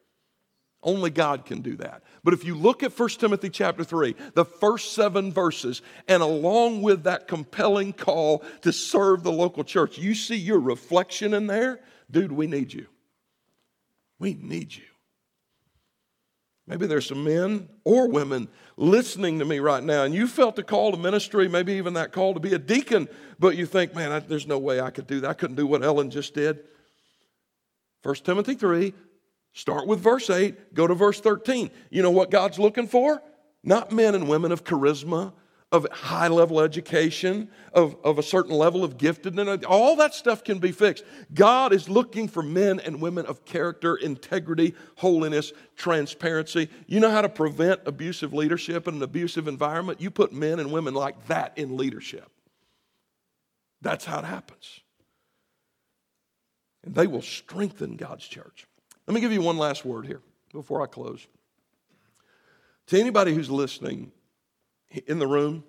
Only 0.83 1.09
God 1.09 1.45
can 1.45 1.61
do 1.61 1.75
that. 1.77 2.03
But 2.23 2.35
if 2.35 2.45
you 2.45 2.55
look 2.55 2.83
at 2.83 2.97
1 2.97 3.09
Timothy 3.09 3.49
chapter 3.49 3.83
3, 3.83 4.15
the 4.35 4.45
first 4.45 4.93
seven 4.93 5.33
verses, 5.33 5.81
and 6.07 6.21
along 6.21 6.83
with 6.83 7.03
that 7.03 7.27
compelling 7.27 7.93
call 7.93 8.43
to 8.61 8.71
serve 8.71 9.23
the 9.23 9.31
local 9.31 9.63
church, 9.63 9.97
you 9.97 10.13
see 10.13 10.37
your 10.37 10.59
reflection 10.59 11.33
in 11.33 11.47
there. 11.47 11.79
Dude, 12.11 12.31
we 12.31 12.45
need 12.45 12.71
you. 12.71 12.85
We 14.19 14.35
need 14.35 14.75
you. 14.75 14.83
Maybe 16.69 16.85
there's 16.85 17.07
some 17.07 17.23
men 17.23 17.67
or 17.83 18.07
women 18.07 18.47
listening 18.77 19.39
to 19.39 19.45
me 19.45 19.57
right 19.57 19.83
now, 19.83 20.03
and 20.03 20.13
you 20.13 20.27
felt 20.27 20.55
the 20.55 20.61
call 20.61 20.91
to 20.91 20.97
ministry, 20.97 21.47
maybe 21.47 21.73
even 21.73 21.95
that 21.95 22.11
call 22.11 22.35
to 22.35 22.39
be 22.39 22.53
a 22.53 22.59
deacon, 22.59 23.09
but 23.39 23.57
you 23.57 23.65
think, 23.65 23.95
man, 23.95 24.11
I, 24.11 24.19
there's 24.19 24.45
no 24.45 24.59
way 24.59 24.79
I 24.79 24.91
could 24.91 25.07
do 25.07 25.19
that. 25.21 25.29
I 25.31 25.33
couldn't 25.33 25.55
do 25.55 25.65
what 25.65 25.83
Ellen 25.83 26.11
just 26.11 26.35
did. 26.35 26.59
1 28.03 28.15
Timothy 28.17 28.53
3, 28.53 28.93
start 29.53 29.87
with 29.87 29.99
verse 29.99 30.29
8, 30.29 30.75
go 30.75 30.85
to 30.85 30.93
verse 30.93 31.19
13. 31.19 31.71
You 31.89 32.03
know 32.03 32.11
what 32.11 32.29
God's 32.29 32.59
looking 32.59 32.87
for? 32.87 33.19
Not 33.63 33.91
men 33.91 34.13
and 34.13 34.29
women 34.29 34.51
of 34.51 34.63
charisma, 34.63 35.33
of 35.71 35.85
high 35.91 36.27
level 36.27 36.59
education, 36.59 37.49
of, 37.73 37.95
of 38.03 38.17
a 38.17 38.23
certain 38.23 38.55
level 38.55 38.83
of 38.83 38.97
giftedness. 38.97 39.63
All 39.67 39.95
that 39.97 40.15
stuff 40.15 40.43
can 40.43 40.57
be 40.57 40.71
fixed. 40.71 41.03
God 41.33 41.73
is 41.73 41.87
looking 41.87 42.27
for 42.27 42.41
men 42.41 42.79
and 42.79 42.99
women 42.99 43.27
of 43.27 43.45
character, 43.45 43.95
integrity, 43.95 44.73
holiness, 44.95 45.53
transparency. 45.75 46.69
You 46.87 46.99
know 46.99 47.11
how 47.11 47.21
to 47.21 47.29
prevent 47.29 47.81
abusive 47.85 48.33
leadership 48.33 48.87
in 48.87 48.95
an 48.95 49.03
abusive 49.03 49.47
environment? 49.47 50.01
You 50.01 50.09
put 50.09 50.33
men 50.33 50.59
and 50.59 50.71
women 50.71 50.95
like 50.95 51.27
that 51.27 51.55
in 51.55 51.77
leadership. 51.77 52.29
That's 53.81 54.05
how 54.05 54.19
it 54.19 54.25
happens. 54.25 54.79
And 56.83 56.95
they 56.95 57.05
will 57.05 57.21
strengthen 57.21 57.95
God's 57.95 58.27
church. 58.27 58.65
Let 59.05 59.13
me 59.13 59.21
give 59.21 59.31
you 59.31 59.41
one 59.41 59.57
last 59.57 59.85
word 59.85 60.07
here 60.07 60.21
before 60.51 60.81
I 60.81 60.87
close. 60.87 61.27
To 62.87 62.99
anybody 62.99 63.35
who's 63.35 63.51
listening 63.51 64.11
in 65.07 65.19
the 65.19 65.27
room, 65.27 65.63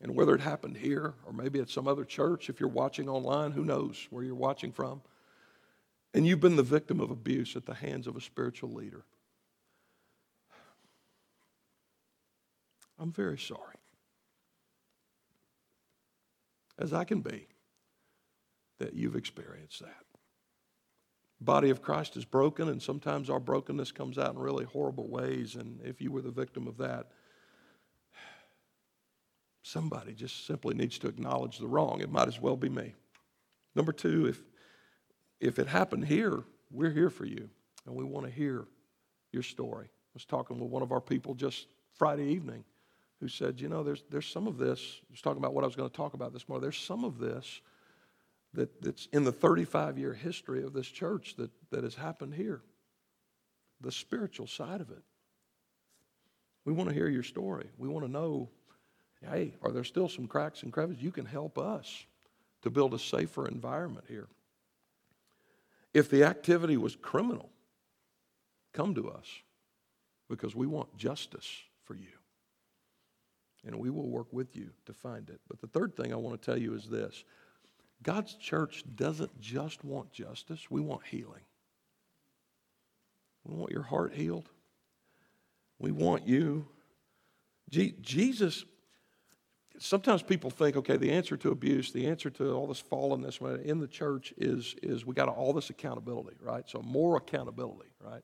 and 0.00 0.14
whether 0.14 0.34
it 0.34 0.40
happened 0.40 0.76
here 0.76 1.14
or 1.24 1.32
maybe 1.32 1.60
at 1.60 1.70
some 1.70 1.86
other 1.86 2.04
church, 2.04 2.50
if 2.50 2.60
you're 2.60 2.68
watching 2.68 3.08
online, 3.08 3.52
who 3.52 3.64
knows 3.64 4.06
where 4.10 4.24
you're 4.24 4.34
watching 4.34 4.72
from, 4.72 5.00
and 6.12 6.26
you've 6.26 6.40
been 6.40 6.56
the 6.56 6.62
victim 6.62 7.00
of 7.00 7.10
abuse 7.10 7.56
at 7.56 7.66
the 7.66 7.74
hands 7.74 8.06
of 8.06 8.16
a 8.16 8.20
spiritual 8.20 8.72
leader. 8.72 9.04
I'm 12.98 13.12
very 13.12 13.38
sorry. 13.38 13.76
As 16.78 16.92
I 16.92 17.04
can 17.04 17.20
be, 17.20 17.46
that 18.78 18.94
you've 18.94 19.16
experienced 19.16 19.80
that. 19.80 20.04
Body 21.40 21.70
of 21.70 21.82
Christ 21.82 22.16
is 22.16 22.24
broken, 22.24 22.68
and 22.68 22.80
sometimes 22.80 23.28
our 23.28 23.40
brokenness 23.40 23.92
comes 23.92 24.18
out 24.18 24.34
in 24.34 24.38
really 24.38 24.64
horrible 24.64 25.08
ways. 25.08 25.56
And 25.56 25.80
if 25.84 26.00
you 26.00 26.10
were 26.10 26.22
the 26.22 26.30
victim 26.30 26.66
of 26.66 26.78
that, 26.78 27.08
somebody 29.74 30.12
just 30.12 30.46
simply 30.46 30.72
needs 30.72 30.98
to 30.98 31.08
acknowledge 31.08 31.58
the 31.58 31.66
wrong. 31.66 32.00
It 32.00 32.10
might 32.10 32.28
as 32.28 32.40
well 32.40 32.56
be 32.56 32.68
me. 32.68 32.94
Number 33.74 33.90
two, 33.90 34.26
if, 34.26 34.40
if 35.40 35.58
it 35.58 35.66
happened 35.66 36.04
here, 36.06 36.44
we're 36.70 36.92
here 36.92 37.10
for 37.10 37.24
you, 37.24 37.50
and 37.84 37.96
we 37.96 38.04
want 38.04 38.24
to 38.24 38.32
hear 38.32 38.66
your 39.32 39.42
story. 39.42 39.86
I 39.86 40.14
was 40.14 40.24
talking 40.24 40.60
with 40.60 40.70
one 40.70 40.82
of 40.82 40.92
our 40.92 41.00
people 41.00 41.34
just 41.34 41.66
Friday 41.92 42.28
evening 42.28 42.62
who 43.18 43.26
said, 43.26 43.60
You 43.60 43.68
know, 43.68 43.82
there's, 43.82 44.04
there's 44.10 44.28
some 44.28 44.46
of 44.46 44.58
this, 44.58 45.00
I 45.02 45.06
was 45.10 45.20
talking 45.20 45.38
about 45.38 45.54
what 45.54 45.64
I 45.64 45.66
was 45.66 45.74
going 45.74 45.90
to 45.90 45.96
talk 45.96 46.14
about 46.14 46.32
this 46.32 46.48
morning. 46.48 46.62
There's 46.62 46.78
some 46.78 47.04
of 47.04 47.18
this 47.18 47.60
that, 48.52 48.80
that's 48.80 49.08
in 49.12 49.24
the 49.24 49.32
35 49.32 49.98
year 49.98 50.14
history 50.14 50.62
of 50.62 50.72
this 50.72 50.86
church 50.86 51.34
that, 51.36 51.50
that 51.72 51.82
has 51.82 51.96
happened 51.96 52.34
here, 52.34 52.62
the 53.80 53.90
spiritual 53.90 54.46
side 54.46 54.80
of 54.80 54.90
it. 54.90 55.02
We 56.64 56.72
want 56.72 56.90
to 56.90 56.94
hear 56.94 57.08
your 57.08 57.24
story. 57.24 57.66
We 57.76 57.88
want 57.88 58.06
to 58.06 58.10
know 58.10 58.50
hey, 59.30 59.54
are 59.62 59.70
there 59.70 59.84
still 59.84 60.08
some 60.08 60.26
cracks 60.26 60.62
and 60.62 60.72
crevices? 60.72 61.02
You 61.02 61.10
can 61.10 61.26
help 61.26 61.58
us 61.58 62.06
to 62.62 62.70
build 62.70 62.94
a 62.94 62.98
safer 62.98 63.46
environment 63.46 64.06
here. 64.08 64.28
If 65.92 66.10
the 66.10 66.24
activity 66.24 66.76
was 66.76 66.96
criminal, 66.96 67.50
come 68.72 68.94
to 68.94 69.10
us 69.10 69.26
because 70.28 70.54
we 70.54 70.66
want 70.66 70.96
justice 70.96 71.48
for 71.84 71.94
you. 71.94 72.08
And 73.66 73.76
we 73.76 73.90
will 73.90 74.08
work 74.08 74.26
with 74.32 74.56
you 74.56 74.70
to 74.86 74.92
find 74.92 75.30
it. 75.30 75.40
But 75.48 75.60
the 75.60 75.66
third 75.66 75.96
thing 75.96 76.12
I 76.12 76.16
want 76.16 76.40
to 76.40 76.44
tell 76.44 76.60
you 76.60 76.74
is 76.74 76.88
this 76.88 77.24
God's 78.02 78.34
church 78.34 78.84
doesn't 78.94 79.40
just 79.40 79.84
want 79.84 80.12
justice, 80.12 80.70
we 80.70 80.80
want 80.80 81.06
healing. 81.06 81.42
We 83.44 83.54
want 83.56 83.70
your 83.72 83.82
heart 83.82 84.14
healed. 84.14 84.48
We 85.78 85.90
want 85.90 86.26
you. 86.26 86.66
Jesus, 87.70 88.64
sometimes 89.78 90.22
people 90.22 90.50
think, 90.50 90.76
okay, 90.76 90.96
the 90.96 91.10
answer 91.10 91.36
to 91.36 91.50
abuse, 91.50 91.92
the 91.92 92.06
answer 92.06 92.30
to 92.30 92.52
all 92.52 92.66
this 92.66 92.82
fallenness 92.82 93.40
in 93.64 93.80
the 93.80 93.86
church 93.86 94.32
is, 94.36 94.74
is 94.82 95.04
we 95.04 95.14
got 95.14 95.28
all 95.28 95.52
this 95.52 95.70
accountability, 95.70 96.36
right? 96.40 96.68
So 96.68 96.80
more 96.82 97.16
accountability, 97.16 97.90
right? 98.00 98.22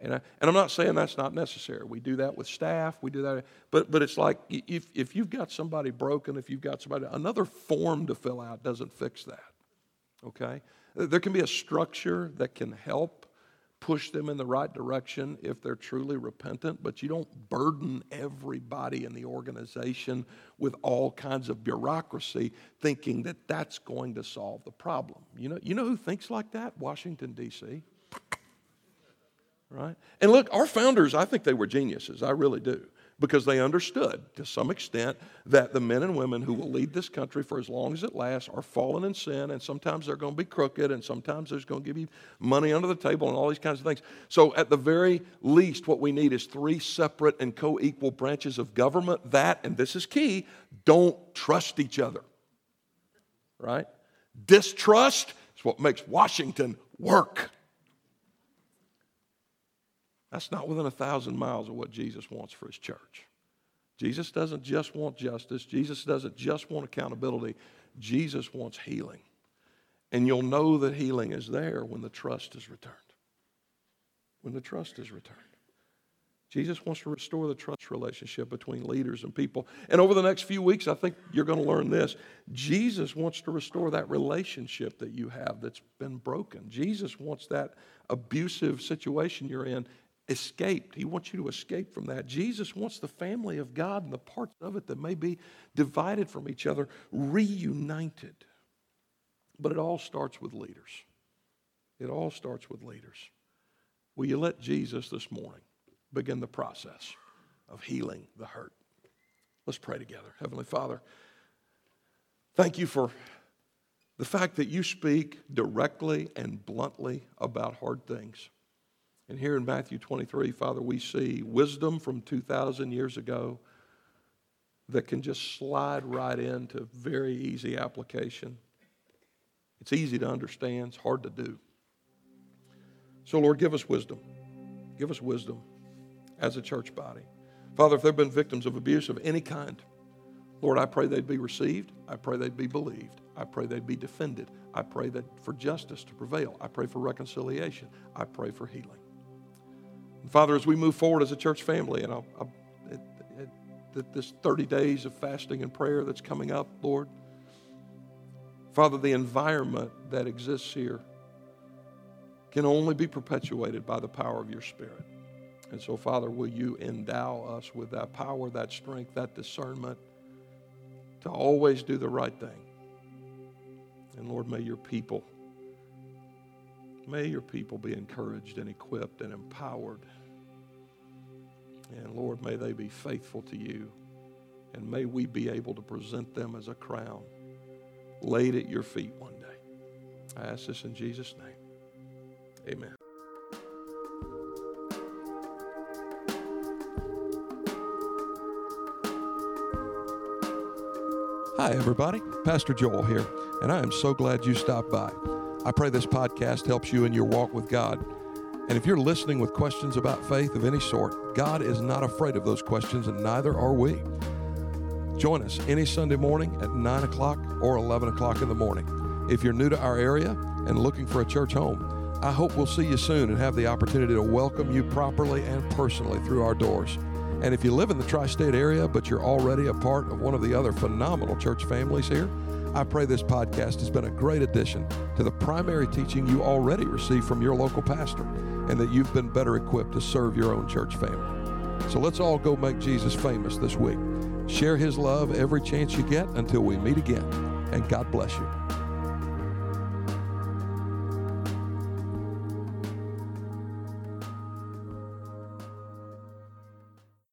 And, 0.00 0.14
I, 0.14 0.20
and 0.40 0.48
I'm 0.48 0.54
not 0.54 0.70
saying 0.70 0.94
that's 0.94 1.16
not 1.16 1.32
necessary. 1.32 1.84
We 1.84 2.00
do 2.00 2.16
that 2.16 2.36
with 2.36 2.48
staff. 2.48 2.96
We 3.02 3.10
do 3.10 3.22
that. 3.22 3.44
But, 3.70 3.90
but 3.90 4.02
it's 4.02 4.18
like 4.18 4.38
if, 4.48 4.86
if 4.94 5.14
you've 5.14 5.30
got 5.30 5.50
somebody 5.52 5.90
broken, 5.90 6.36
if 6.36 6.50
you've 6.50 6.60
got 6.60 6.82
somebody, 6.82 7.06
another 7.10 7.44
form 7.44 8.06
to 8.08 8.14
fill 8.14 8.40
out 8.40 8.64
doesn't 8.64 8.92
fix 8.92 9.24
that. 9.24 9.38
Okay? 10.26 10.60
There 10.96 11.20
can 11.20 11.32
be 11.32 11.40
a 11.40 11.46
structure 11.46 12.32
that 12.36 12.54
can 12.54 12.72
help 12.72 13.21
push 13.82 14.10
them 14.10 14.28
in 14.28 14.36
the 14.36 14.46
right 14.46 14.72
direction 14.72 15.36
if 15.42 15.60
they're 15.60 15.74
truly 15.74 16.16
repentant, 16.16 16.80
but 16.84 17.02
you 17.02 17.08
don't 17.08 17.28
burden 17.50 18.00
everybody 18.12 19.04
in 19.04 19.12
the 19.12 19.24
organization 19.24 20.24
with 20.56 20.72
all 20.82 21.10
kinds 21.10 21.48
of 21.48 21.64
bureaucracy 21.64 22.52
thinking 22.80 23.24
that 23.24 23.48
that's 23.48 23.80
going 23.80 24.14
to 24.14 24.22
solve 24.22 24.62
the 24.64 24.70
problem. 24.70 25.18
You 25.36 25.48
know, 25.48 25.58
you 25.62 25.74
know 25.74 25.84
who 25.84 25.96
thinks 25.96 26.30
like 26.30 26.52
that? 26.52 26.78
Washington, 26.78 27.32
D.C 27.32 27.82
right? 29.72 29.96
And 30.20 30.30
look, 30.30 30.48
our 30.52 30.66
founders, 30.66 31.14
I 31.14 31.24
think 31.24 31.44
they 31.44 31.54
were 31.54 31.66
geniuses. 31.66 32.22
I 32.22 32.30
really 32.30 32.60
do. 32.60 32.86
Because 33.22 33.44
they 33.44 33.60
understood 33.60 34.20
to 34.34 34.44
some 34.44 34.72
extent 34.72 35.16
that 35.46 35.72
the 35.72 35.80
men 35.80 36.02
and 36.02 36.16
women 36.16 36.42
who 36.42 36.52
will 36.52 36.70
lead 36.70 36.92
this 36.92 37.08
country 37.08 37.44
for 37.44 37.60
as 37.60 37.68
long 37.68 37.92
as 37.92 38.02
it 38.02 38.16
lasts 38.16 38.50
are 38.52 38.62
fallen 38.62 39.04
in 39.04 39.14
sin, 39.14 39.52
and 39.52 39.62
sometimes 39.62 40.06
they're 40.06 40.16
going 40.16 40.32
to 40.32 40.36
be 40.36 40.44
crooked, 40.44 40.90
and 40.90 41.02
sometimes 41.04 41.50
there's 41.50 41.64
going 41.64 41.82
to 41.82 41.86
give 41.86 41.96
you 41.96 42.08
money 42.40 42.72
under 42.72 42.88
the 42.88 42.96
table 42.96 43.28
and 43.28 43.36
all 43.36 43.48
these 43.48 43.60
kinds 43.60 43.78
of 43.78 43.86
things. 43.86 44.02
So, 44.28 44.52
at 44.56 44.70
the 44.70 44.76
very 44.76 45.22
least, 45.40 45.86
what 45.86 46.00
we 46.00 46.10
need 46.10 46.32
is 46.32 46.46
three 46.46 46.80
separate 46.80 47.40
and 47.40 47.54
co 47.54 47.78
equal 47.78 48.10
branches 48.10 48.58
of 48.58 48.74
government 48.74 49.30
that, 49.30 49.60
and 49.62 49.76
this 49.76 49.94
is 49.94 50.04
key, 50.04 50.44
don't 50.84 51.16
trust 51.32 51.78
each 51.78 52.00
other. 52.00 52.22
Right? 53.60 53.86
Distrust 54.46 55.32
is 55.56 55.64
what 55.64 55.78
makes 55.78 56.06
Washington 56.08 56.76
work. 56.98 57.52
That's 60.32 60.50
not 60.50 60.66
within 60.66 60.86
a 60.86 60.90
thousand 60.90 61.38
miles 61.38 61.68
of 61.68 61.74
what 61.74 61.90
Jesus 61.90 62.30
wants 62.30 62.54
for 62.54 62.66
his 62.66 62.78
church. 62.78 63.26
Jesus 63.98 64.32
doesn't 64.32 64.62
just 64.62 64.96
want 64.96 65.16
justice, 65.16 65.64
Jesus 65.64 66.04
doesn't 66.04 66.36
just 66.36 66.70
want 66.70 66.86
accountability, 66.86 67.54
Jesus 67.98 68.52
wants 68.52 68.78
healing. 68.78 69.20
And 70.10 70.26
you'll 70.26 70.42
know 70.42 70.78
that 70.78 70.94
healing 70.94 71.32
is 71.32 71.46
there 71.46 71.84
when 71.84 72.00
the 72.00 72.08
trust 72.08 72.54
is 72.54 72.68
returned. 72.70 72.96
When 74.40 74.54
the 74.54 74.60
trust 74.60 74.98
is 74.98 75.12
returned. 75.12 75.38
Jesus 76.50 76.84
wants 76.84 77.00
to 77.02 77.10
restore 77.10 77.46
the 77.46 77.54
trust 77.54 77.90
relationship 77.90 78.50
between 78.50 78.84
leaders 78.84 79.24
and 79.24 79.34
people. 79.34 79.66
And 79.88 80.02
over 80.02 80.12
the 80.12 80.20
next 80.22 80.42
few 80.42 80.60
weeks, 80.60 80.86
I 80.86 80.92
think 80.92 81.14
you're 81.32 81.46
going 81.46 81.62
to 81.62 81.68
learn 81.68 81.88
this. 81.88 82.16
Jesus 82.52 83.16
wants 83.16 83.40
to 83.42 83.50
restore 83.50 83.90
that 83.92 84.10
relationship 84.10 84.98
that 84.98 85.12
you 85.12 85.30
have 85.30 85.62
that's 85.62 85.80
been 85.98 86.18
broken. 86.18 86.68
Jesus 86.68 87.18
wants 87.18 87.46
that 87.46 87.72
abusive 88.10 88.82
situation 88.82 89.48
you're 89.48 89.64
in 89.64 89.86
escaped. 90.32 90.96
He 90.96 91.04
wants 91.04 91.32
you 91.32 91.42
to 91.42 91.48
escape 91.48 91.94
from 91.94 92.06
that. 92.06 92.26
Jesus 92.26 92.74
wants 92.74 92.98
the 92.98 93.06
family 93.06 93.58
of 93.58 93.74
God 93.74 94.02
and 94.02 94.12
the 94.12 94.18
parts 94.18 94.56
of 94.60 94.74
it 94.74 94.88
that 94.88 94.98
may 94.98 95.14
be 95.14 95.38
divided 95.76 96.28
from 96.28 96.48
each 96.48 96.66
other 96.66 96.88
reunited. 97.12 98.34
But 99.60 99.70
it 99.70 99.78
all 99.78 99.98
starts 99.98 100.40
with 100.40 100.54
leaders. 100.54 100.90
It 102.00 102.10
all 102.10 102.32
starts 102.32 102.68
with 102.68 102.82
leaders. 102.82 103.16
Will 104.16 104.26
you 104.26 104.38
let 104.38 104.60
Jesus 104.60 105.08
this 105.08 105.30
morning 105.30 105.62
begin 106.12 106.40
the 106.40 106.48
process 106.48 107.14
of 107.68 107.82
healing 107.82 108.26
the 108.36 108.46
hurt? 108.46 108.72
Let's 109.66 109.78
pray 109.78 109.98
together. 109.98 110.34
Heavenly 110.40 110.64
Father, 110.64 111.00
thank 112.56 112.76
you 112.78 112.86
for 112.86 113.10
the 114.18 114.24
fact 114.24 114.56
that 114.56 114.68
you 114.68 114.82
speak 114.82 115.38
directly 115.52 116.28
and 116.34 116.64
bluntly 116.64 117.26
about 117.38 117.76
hard 117.76 118.06
things. 118.06 118.50
And 119.28 119.38
here 119.38 119.56
in 119.56 119.64
Matthew 119.64 119.98
23, 119.98 120.50
Father, 120.50 120.82
we 120.82 120.98
see 120.98 121.42
wisdom 121.44 121.98
from 121.98 122.20
2,000 122.22 122.92
years 122.92 123.16
ago 123.16 123.60
that 124.88 125.06
can 125.06 125.22
just 125.22 125.56
slide 125.56 126.04
right 126.04 126.38
into 126.38 126.88
very 126.92 127.34
easy 127.34 127.76
application. 127.76 128.58
It's 129.80 129.92
easy 129.92 130.18
to 130.18 130.28
understand, 130.28 130.88
it's 130.88 130.96
hard 130.96 131.22
to 131.22 131.30
do. 131.30 131.58
So, 133.24 133.38
Lord, 133.38 133.58
give 133.58 133.74
us 133.74 133.88
wisdom. 133.88 134.20
Give 134.98 135.10
us 135.10 135.22
wisdom 135.22 135.60
as 136.38 136.56
a 136.56 136.62
church 136.62 136.94
body. 136.94 137.22
Father, 137.76 137.96
if 137.96 138.02
there 138.02 138.10
have 138.10 138.16
been 138.16 138.30
victims 138.30 138.66
of 138.66 138.76
abuse 138.76 139.08
of 139.08 139.18
any 139.22 139.40
kind, 139.40 139.82
Lord, 140.60 140.78
I 140.78 140.86
pray 140.86 141.06
they'd 141.06 141.26
be 141.26 141.38
received. 141.38 141.92
I 142.06 142.16
pray 142.16 142.36
they'd 142.36 142.56
be 142.56 142.66
believed. 142.66 143.20
I 143.36 143.44
pray 143.44 143.66
they'd 143.66 143.86
be 143.86 143.96
defended. 143.96 144.50
I 144.74 144.82
pray 144.82 145.08
that 145.08 145.24
for 145.42 145.52
justice 145.54 146.04
to 146.04 146.14
prevail. 146.14 146.56
I 146.60 146.68
pray 146.68 146.86
for 146.86 147.00
reconciliation. 147.00 147.88
I 148.14 148.24
pray 148.24 148.50
for 148.50 148.66
healing. 148.66 149.01
Father, 150.30 150.54
as 150.54 150.66
we 150.66 150.76
move 150.76 150.94
forward 150.94 151.22
as 151.22 151.32
a 151.32 151.36
church 151.36 151.62
family, 151.62 152.02
and 152.02 152.12
I'll, 152.12 152.24
I'll, 152.38 152.50
this 154.14 154.32
30 154.42 154.66
days 154.66 155.04
of 155.04 155.14
fasting 155.14 155.62
and 155.62 155.72
prayer 155.72 156.04
that's 156.04 156.20
coming 156.20 156.50
up, 156.50 156.68
Lord, 156.82 157.08
Father, 158.72 158.96
the 158.96 159.12
environment 159.12 159.90
that 160.10 160.26
exists 160.26 160.72
here 160.72 161.00
can 162.50 162.64
only 162.64 162.94
be 162.94 163.06
perpetuated 163.06 163.84
by 163.84 164.00
the 164.00 164.08
power 164.08 164.40
of 164.40 164.50
your 164.50 164.62
Spirit. 164.62 165.04
And 165.70 165.80
so, 165.80 165.96
Father, 165.96 166.30
will 166.30 166.48
you 166.48 166.76
endow 166.80 167.42
us 167.44 167.74
with 167.74 167.90
that 167.90 168.12
power, 168.12 168.50
that 168.50 168.70
strength, 168.70 169.14
that 169.14 169.34
discernment 169.34 169.98
to 171.22 171.30
always 171.30 171.82
do 171.82 171.96
the 171.96 172.08
right 172.08 172.34
thing. 172.38 172.50
And 174.18 174.28
Lord, 174.28 174.48
may 174.48 174.60
your 174.60 174.76
people, 174.76 175.22
may 177.06 177.26
your 177.26 177.40
people 177.40 177.78
be 177.78 177.92
encouraged 177.92 178.58
and 178.58 178.68
equipped 178.68 179.20
and 179.20 179.32
empowered. 179.32 180.00
And 181.96 182.14
Lord, 182.14 182.44
may 182.44 182.56
they 182.56 182.72
be 182.72 182.88
faithful 182.88 183.42
to 183.42 183.56
you. 183.56 183.90
And 184.74 184.90
may 184.90 185.04
we 185.04 185.26
be 185.26 185.48
able 185.50 185.74
to 185.74 185.82
present 185.82 186.34
them 186.34 186.56
as 186.56 186.68
a 186.68 186.74
crown 186.74 187.22
laid 188.22 188.54
at 188.54 188.68
your 188.68 188.82
feet 188.82 189.12
one 189.18 189.34
day. 189.34 190.40
I 190.40 190.46
ask 190.46 190.66
this 190.66 190.84
in 190.84 190.94
Jesus' 190.94 191.34
name. 191.38 191.56
Amen. 192.68 192.94
Hi, 201.58 201.72
everybody. 201.72 202.20
Pastor 202.44 202.72
Joel 202.72 203.02
here, 203.02 203.26
and 203.60 203.70
I 203.70 203.78
am 203.78 203.92
so 203.92 204.14
glad 204.14 204.44
you 204.44 204.54
stopped 204.54 204.90
by. 204.90 205.41
I 205.64 205.70
pray 205.70 205.90
this 205.90 206.06
podcast 206.06 206.66
helps 206.66 206.92
you 206.92 207.04
in 207.04 207.12
your 207.12 207.24
walk 207.24 207.54
with 207.54 207.68
God. 207.68 208.04
And 208.68 208.76
if 208.76 208.84
you're 208.84 208.96
listening 208.96 209.38
with 209.38 209.52
questions 209.52 209.96
about 209.96 210.28
faith 210.28 210.56
of 210.56 210.64
any 210.64 210.80
sort, 210.80 211.36
God 211.36 211.62
is 211.62 211.80
not 211.80 212.02
afraid 212.02 212.34
of 212.34 212.44
those 212.44 212.60
questions, 212.60 213.06
and 213.06 213.22
neither 213.22 213.56
are 213.56 213.72
we. 213.72 214.00
Join 215.18 215.40
us 215.42 215.60
any 215.68 215.86
Sunday 215.86 216.16
morning 216.16 216.58
at 216.60 216.74
9 216.74 217.04
o'clock 217.04 217.38
or 217.62 217.76
11 217.76 218.08
o'clock 218.08 218.42
in 218.42 218.48
the 218.48 218.56
morning. 218.56 218.88
If 219.30 219.44
you're 219.44 219.52
new 219.52 219.68
to 219.68 219.78
our 219.78 219.96
area 219.96 220.30
and 220.66 220.80
looking 220.80 221.06
for 221.06 221.20
a 221.20 221.24
church 221.24 221.52
home, 221.52 222.18
I 222.22 222.32
hope 222.32 222.56
we'll 222.56 222.66
see 222.66 222.86
you 222.86 222.96
soon 222.96 223.30
and 223.30 223.38
have 223.38 223.54
the 223.54 223.68
opportunity 223.68 224.14
to 224.14 224.22
welcome 224.22 224.74
you 224.74 224.82
properly 224.82 225.44
and 225.44 225.68
personally 225.72 226.18
through 226.26 226.42
our 226.42 226.54
doors. 226.54 226.98
And 227.40 227.54
if 227.54 227.62
you 227.62 227.72
live 227.72 227.90
in 227.90 227.98
the 227.98 228.06
tri 228.06 228.26
state 228.26 228.56
area, 228.56 228.88
but 228.88 229.08
you're 229.08 229.22
already 229.22 229.68
a 229.68 229.74
part 229.74 230.10
of 230.10 230.20
one 230.20 230.34
of 230.34 230.42
the 230.42 230.54
other 230.58 230.72
phenomenal 230.72 231.36
church 231.36 231.66
families 231.66 232.08
here, 232.08 232.28
I 232.74 232.84
pray 232.84 233.04
this 233.04 233.22
podcast 233.22 233.80
has 233.80 233.90
been 233.90 234.06
a 234.06 234.10
great 234.10 234.40
addition 234.40 234.86
to 235.16 235.22
the 235.22 235.30
primary 235.30 235.86
teaching 235.86 236.26
you 236.26 236.42
already 236.42 236.86
receive 236.86 237.22
from 237.22 237.42
your 237.42 237.54
local 237.54 237.82
pastor, 237.82 238.22
and 238.70 238.80
that 238.80 238.90
you've 238.90 239.12
been 239.12 239.28
better 239.28 239.56
equipped 239.56 239.92
to 239.92 240.00
serve 240.00 240.38
your 240.38 240.54
own 240.54 240.66
church 240.66 240.96
family. 240.96 241.90
So 241.90 241.98
let's 241.98 242.18
all 242.18 242.38
go 242.38 242.56
make 242.56 242.78
Jesus 242.78 243.14
famous 243.14 243.58
this 243.58 243.76
week. 243.76 243.98
Share 244.46 244.78
his 244.78 244.96
love 244.96 245.34
every 245.34 245.60
chance 245.60 245.96
you 245.96 246.02
get 246.04 246.26
until 246.28 246.62
we 246.62 246.78
meet 246.78 246.96
again, 246.96 247.24
and 247.72 247.86
God 247.90 248.10
bless 248.10 248.34
you. 248.38 248.61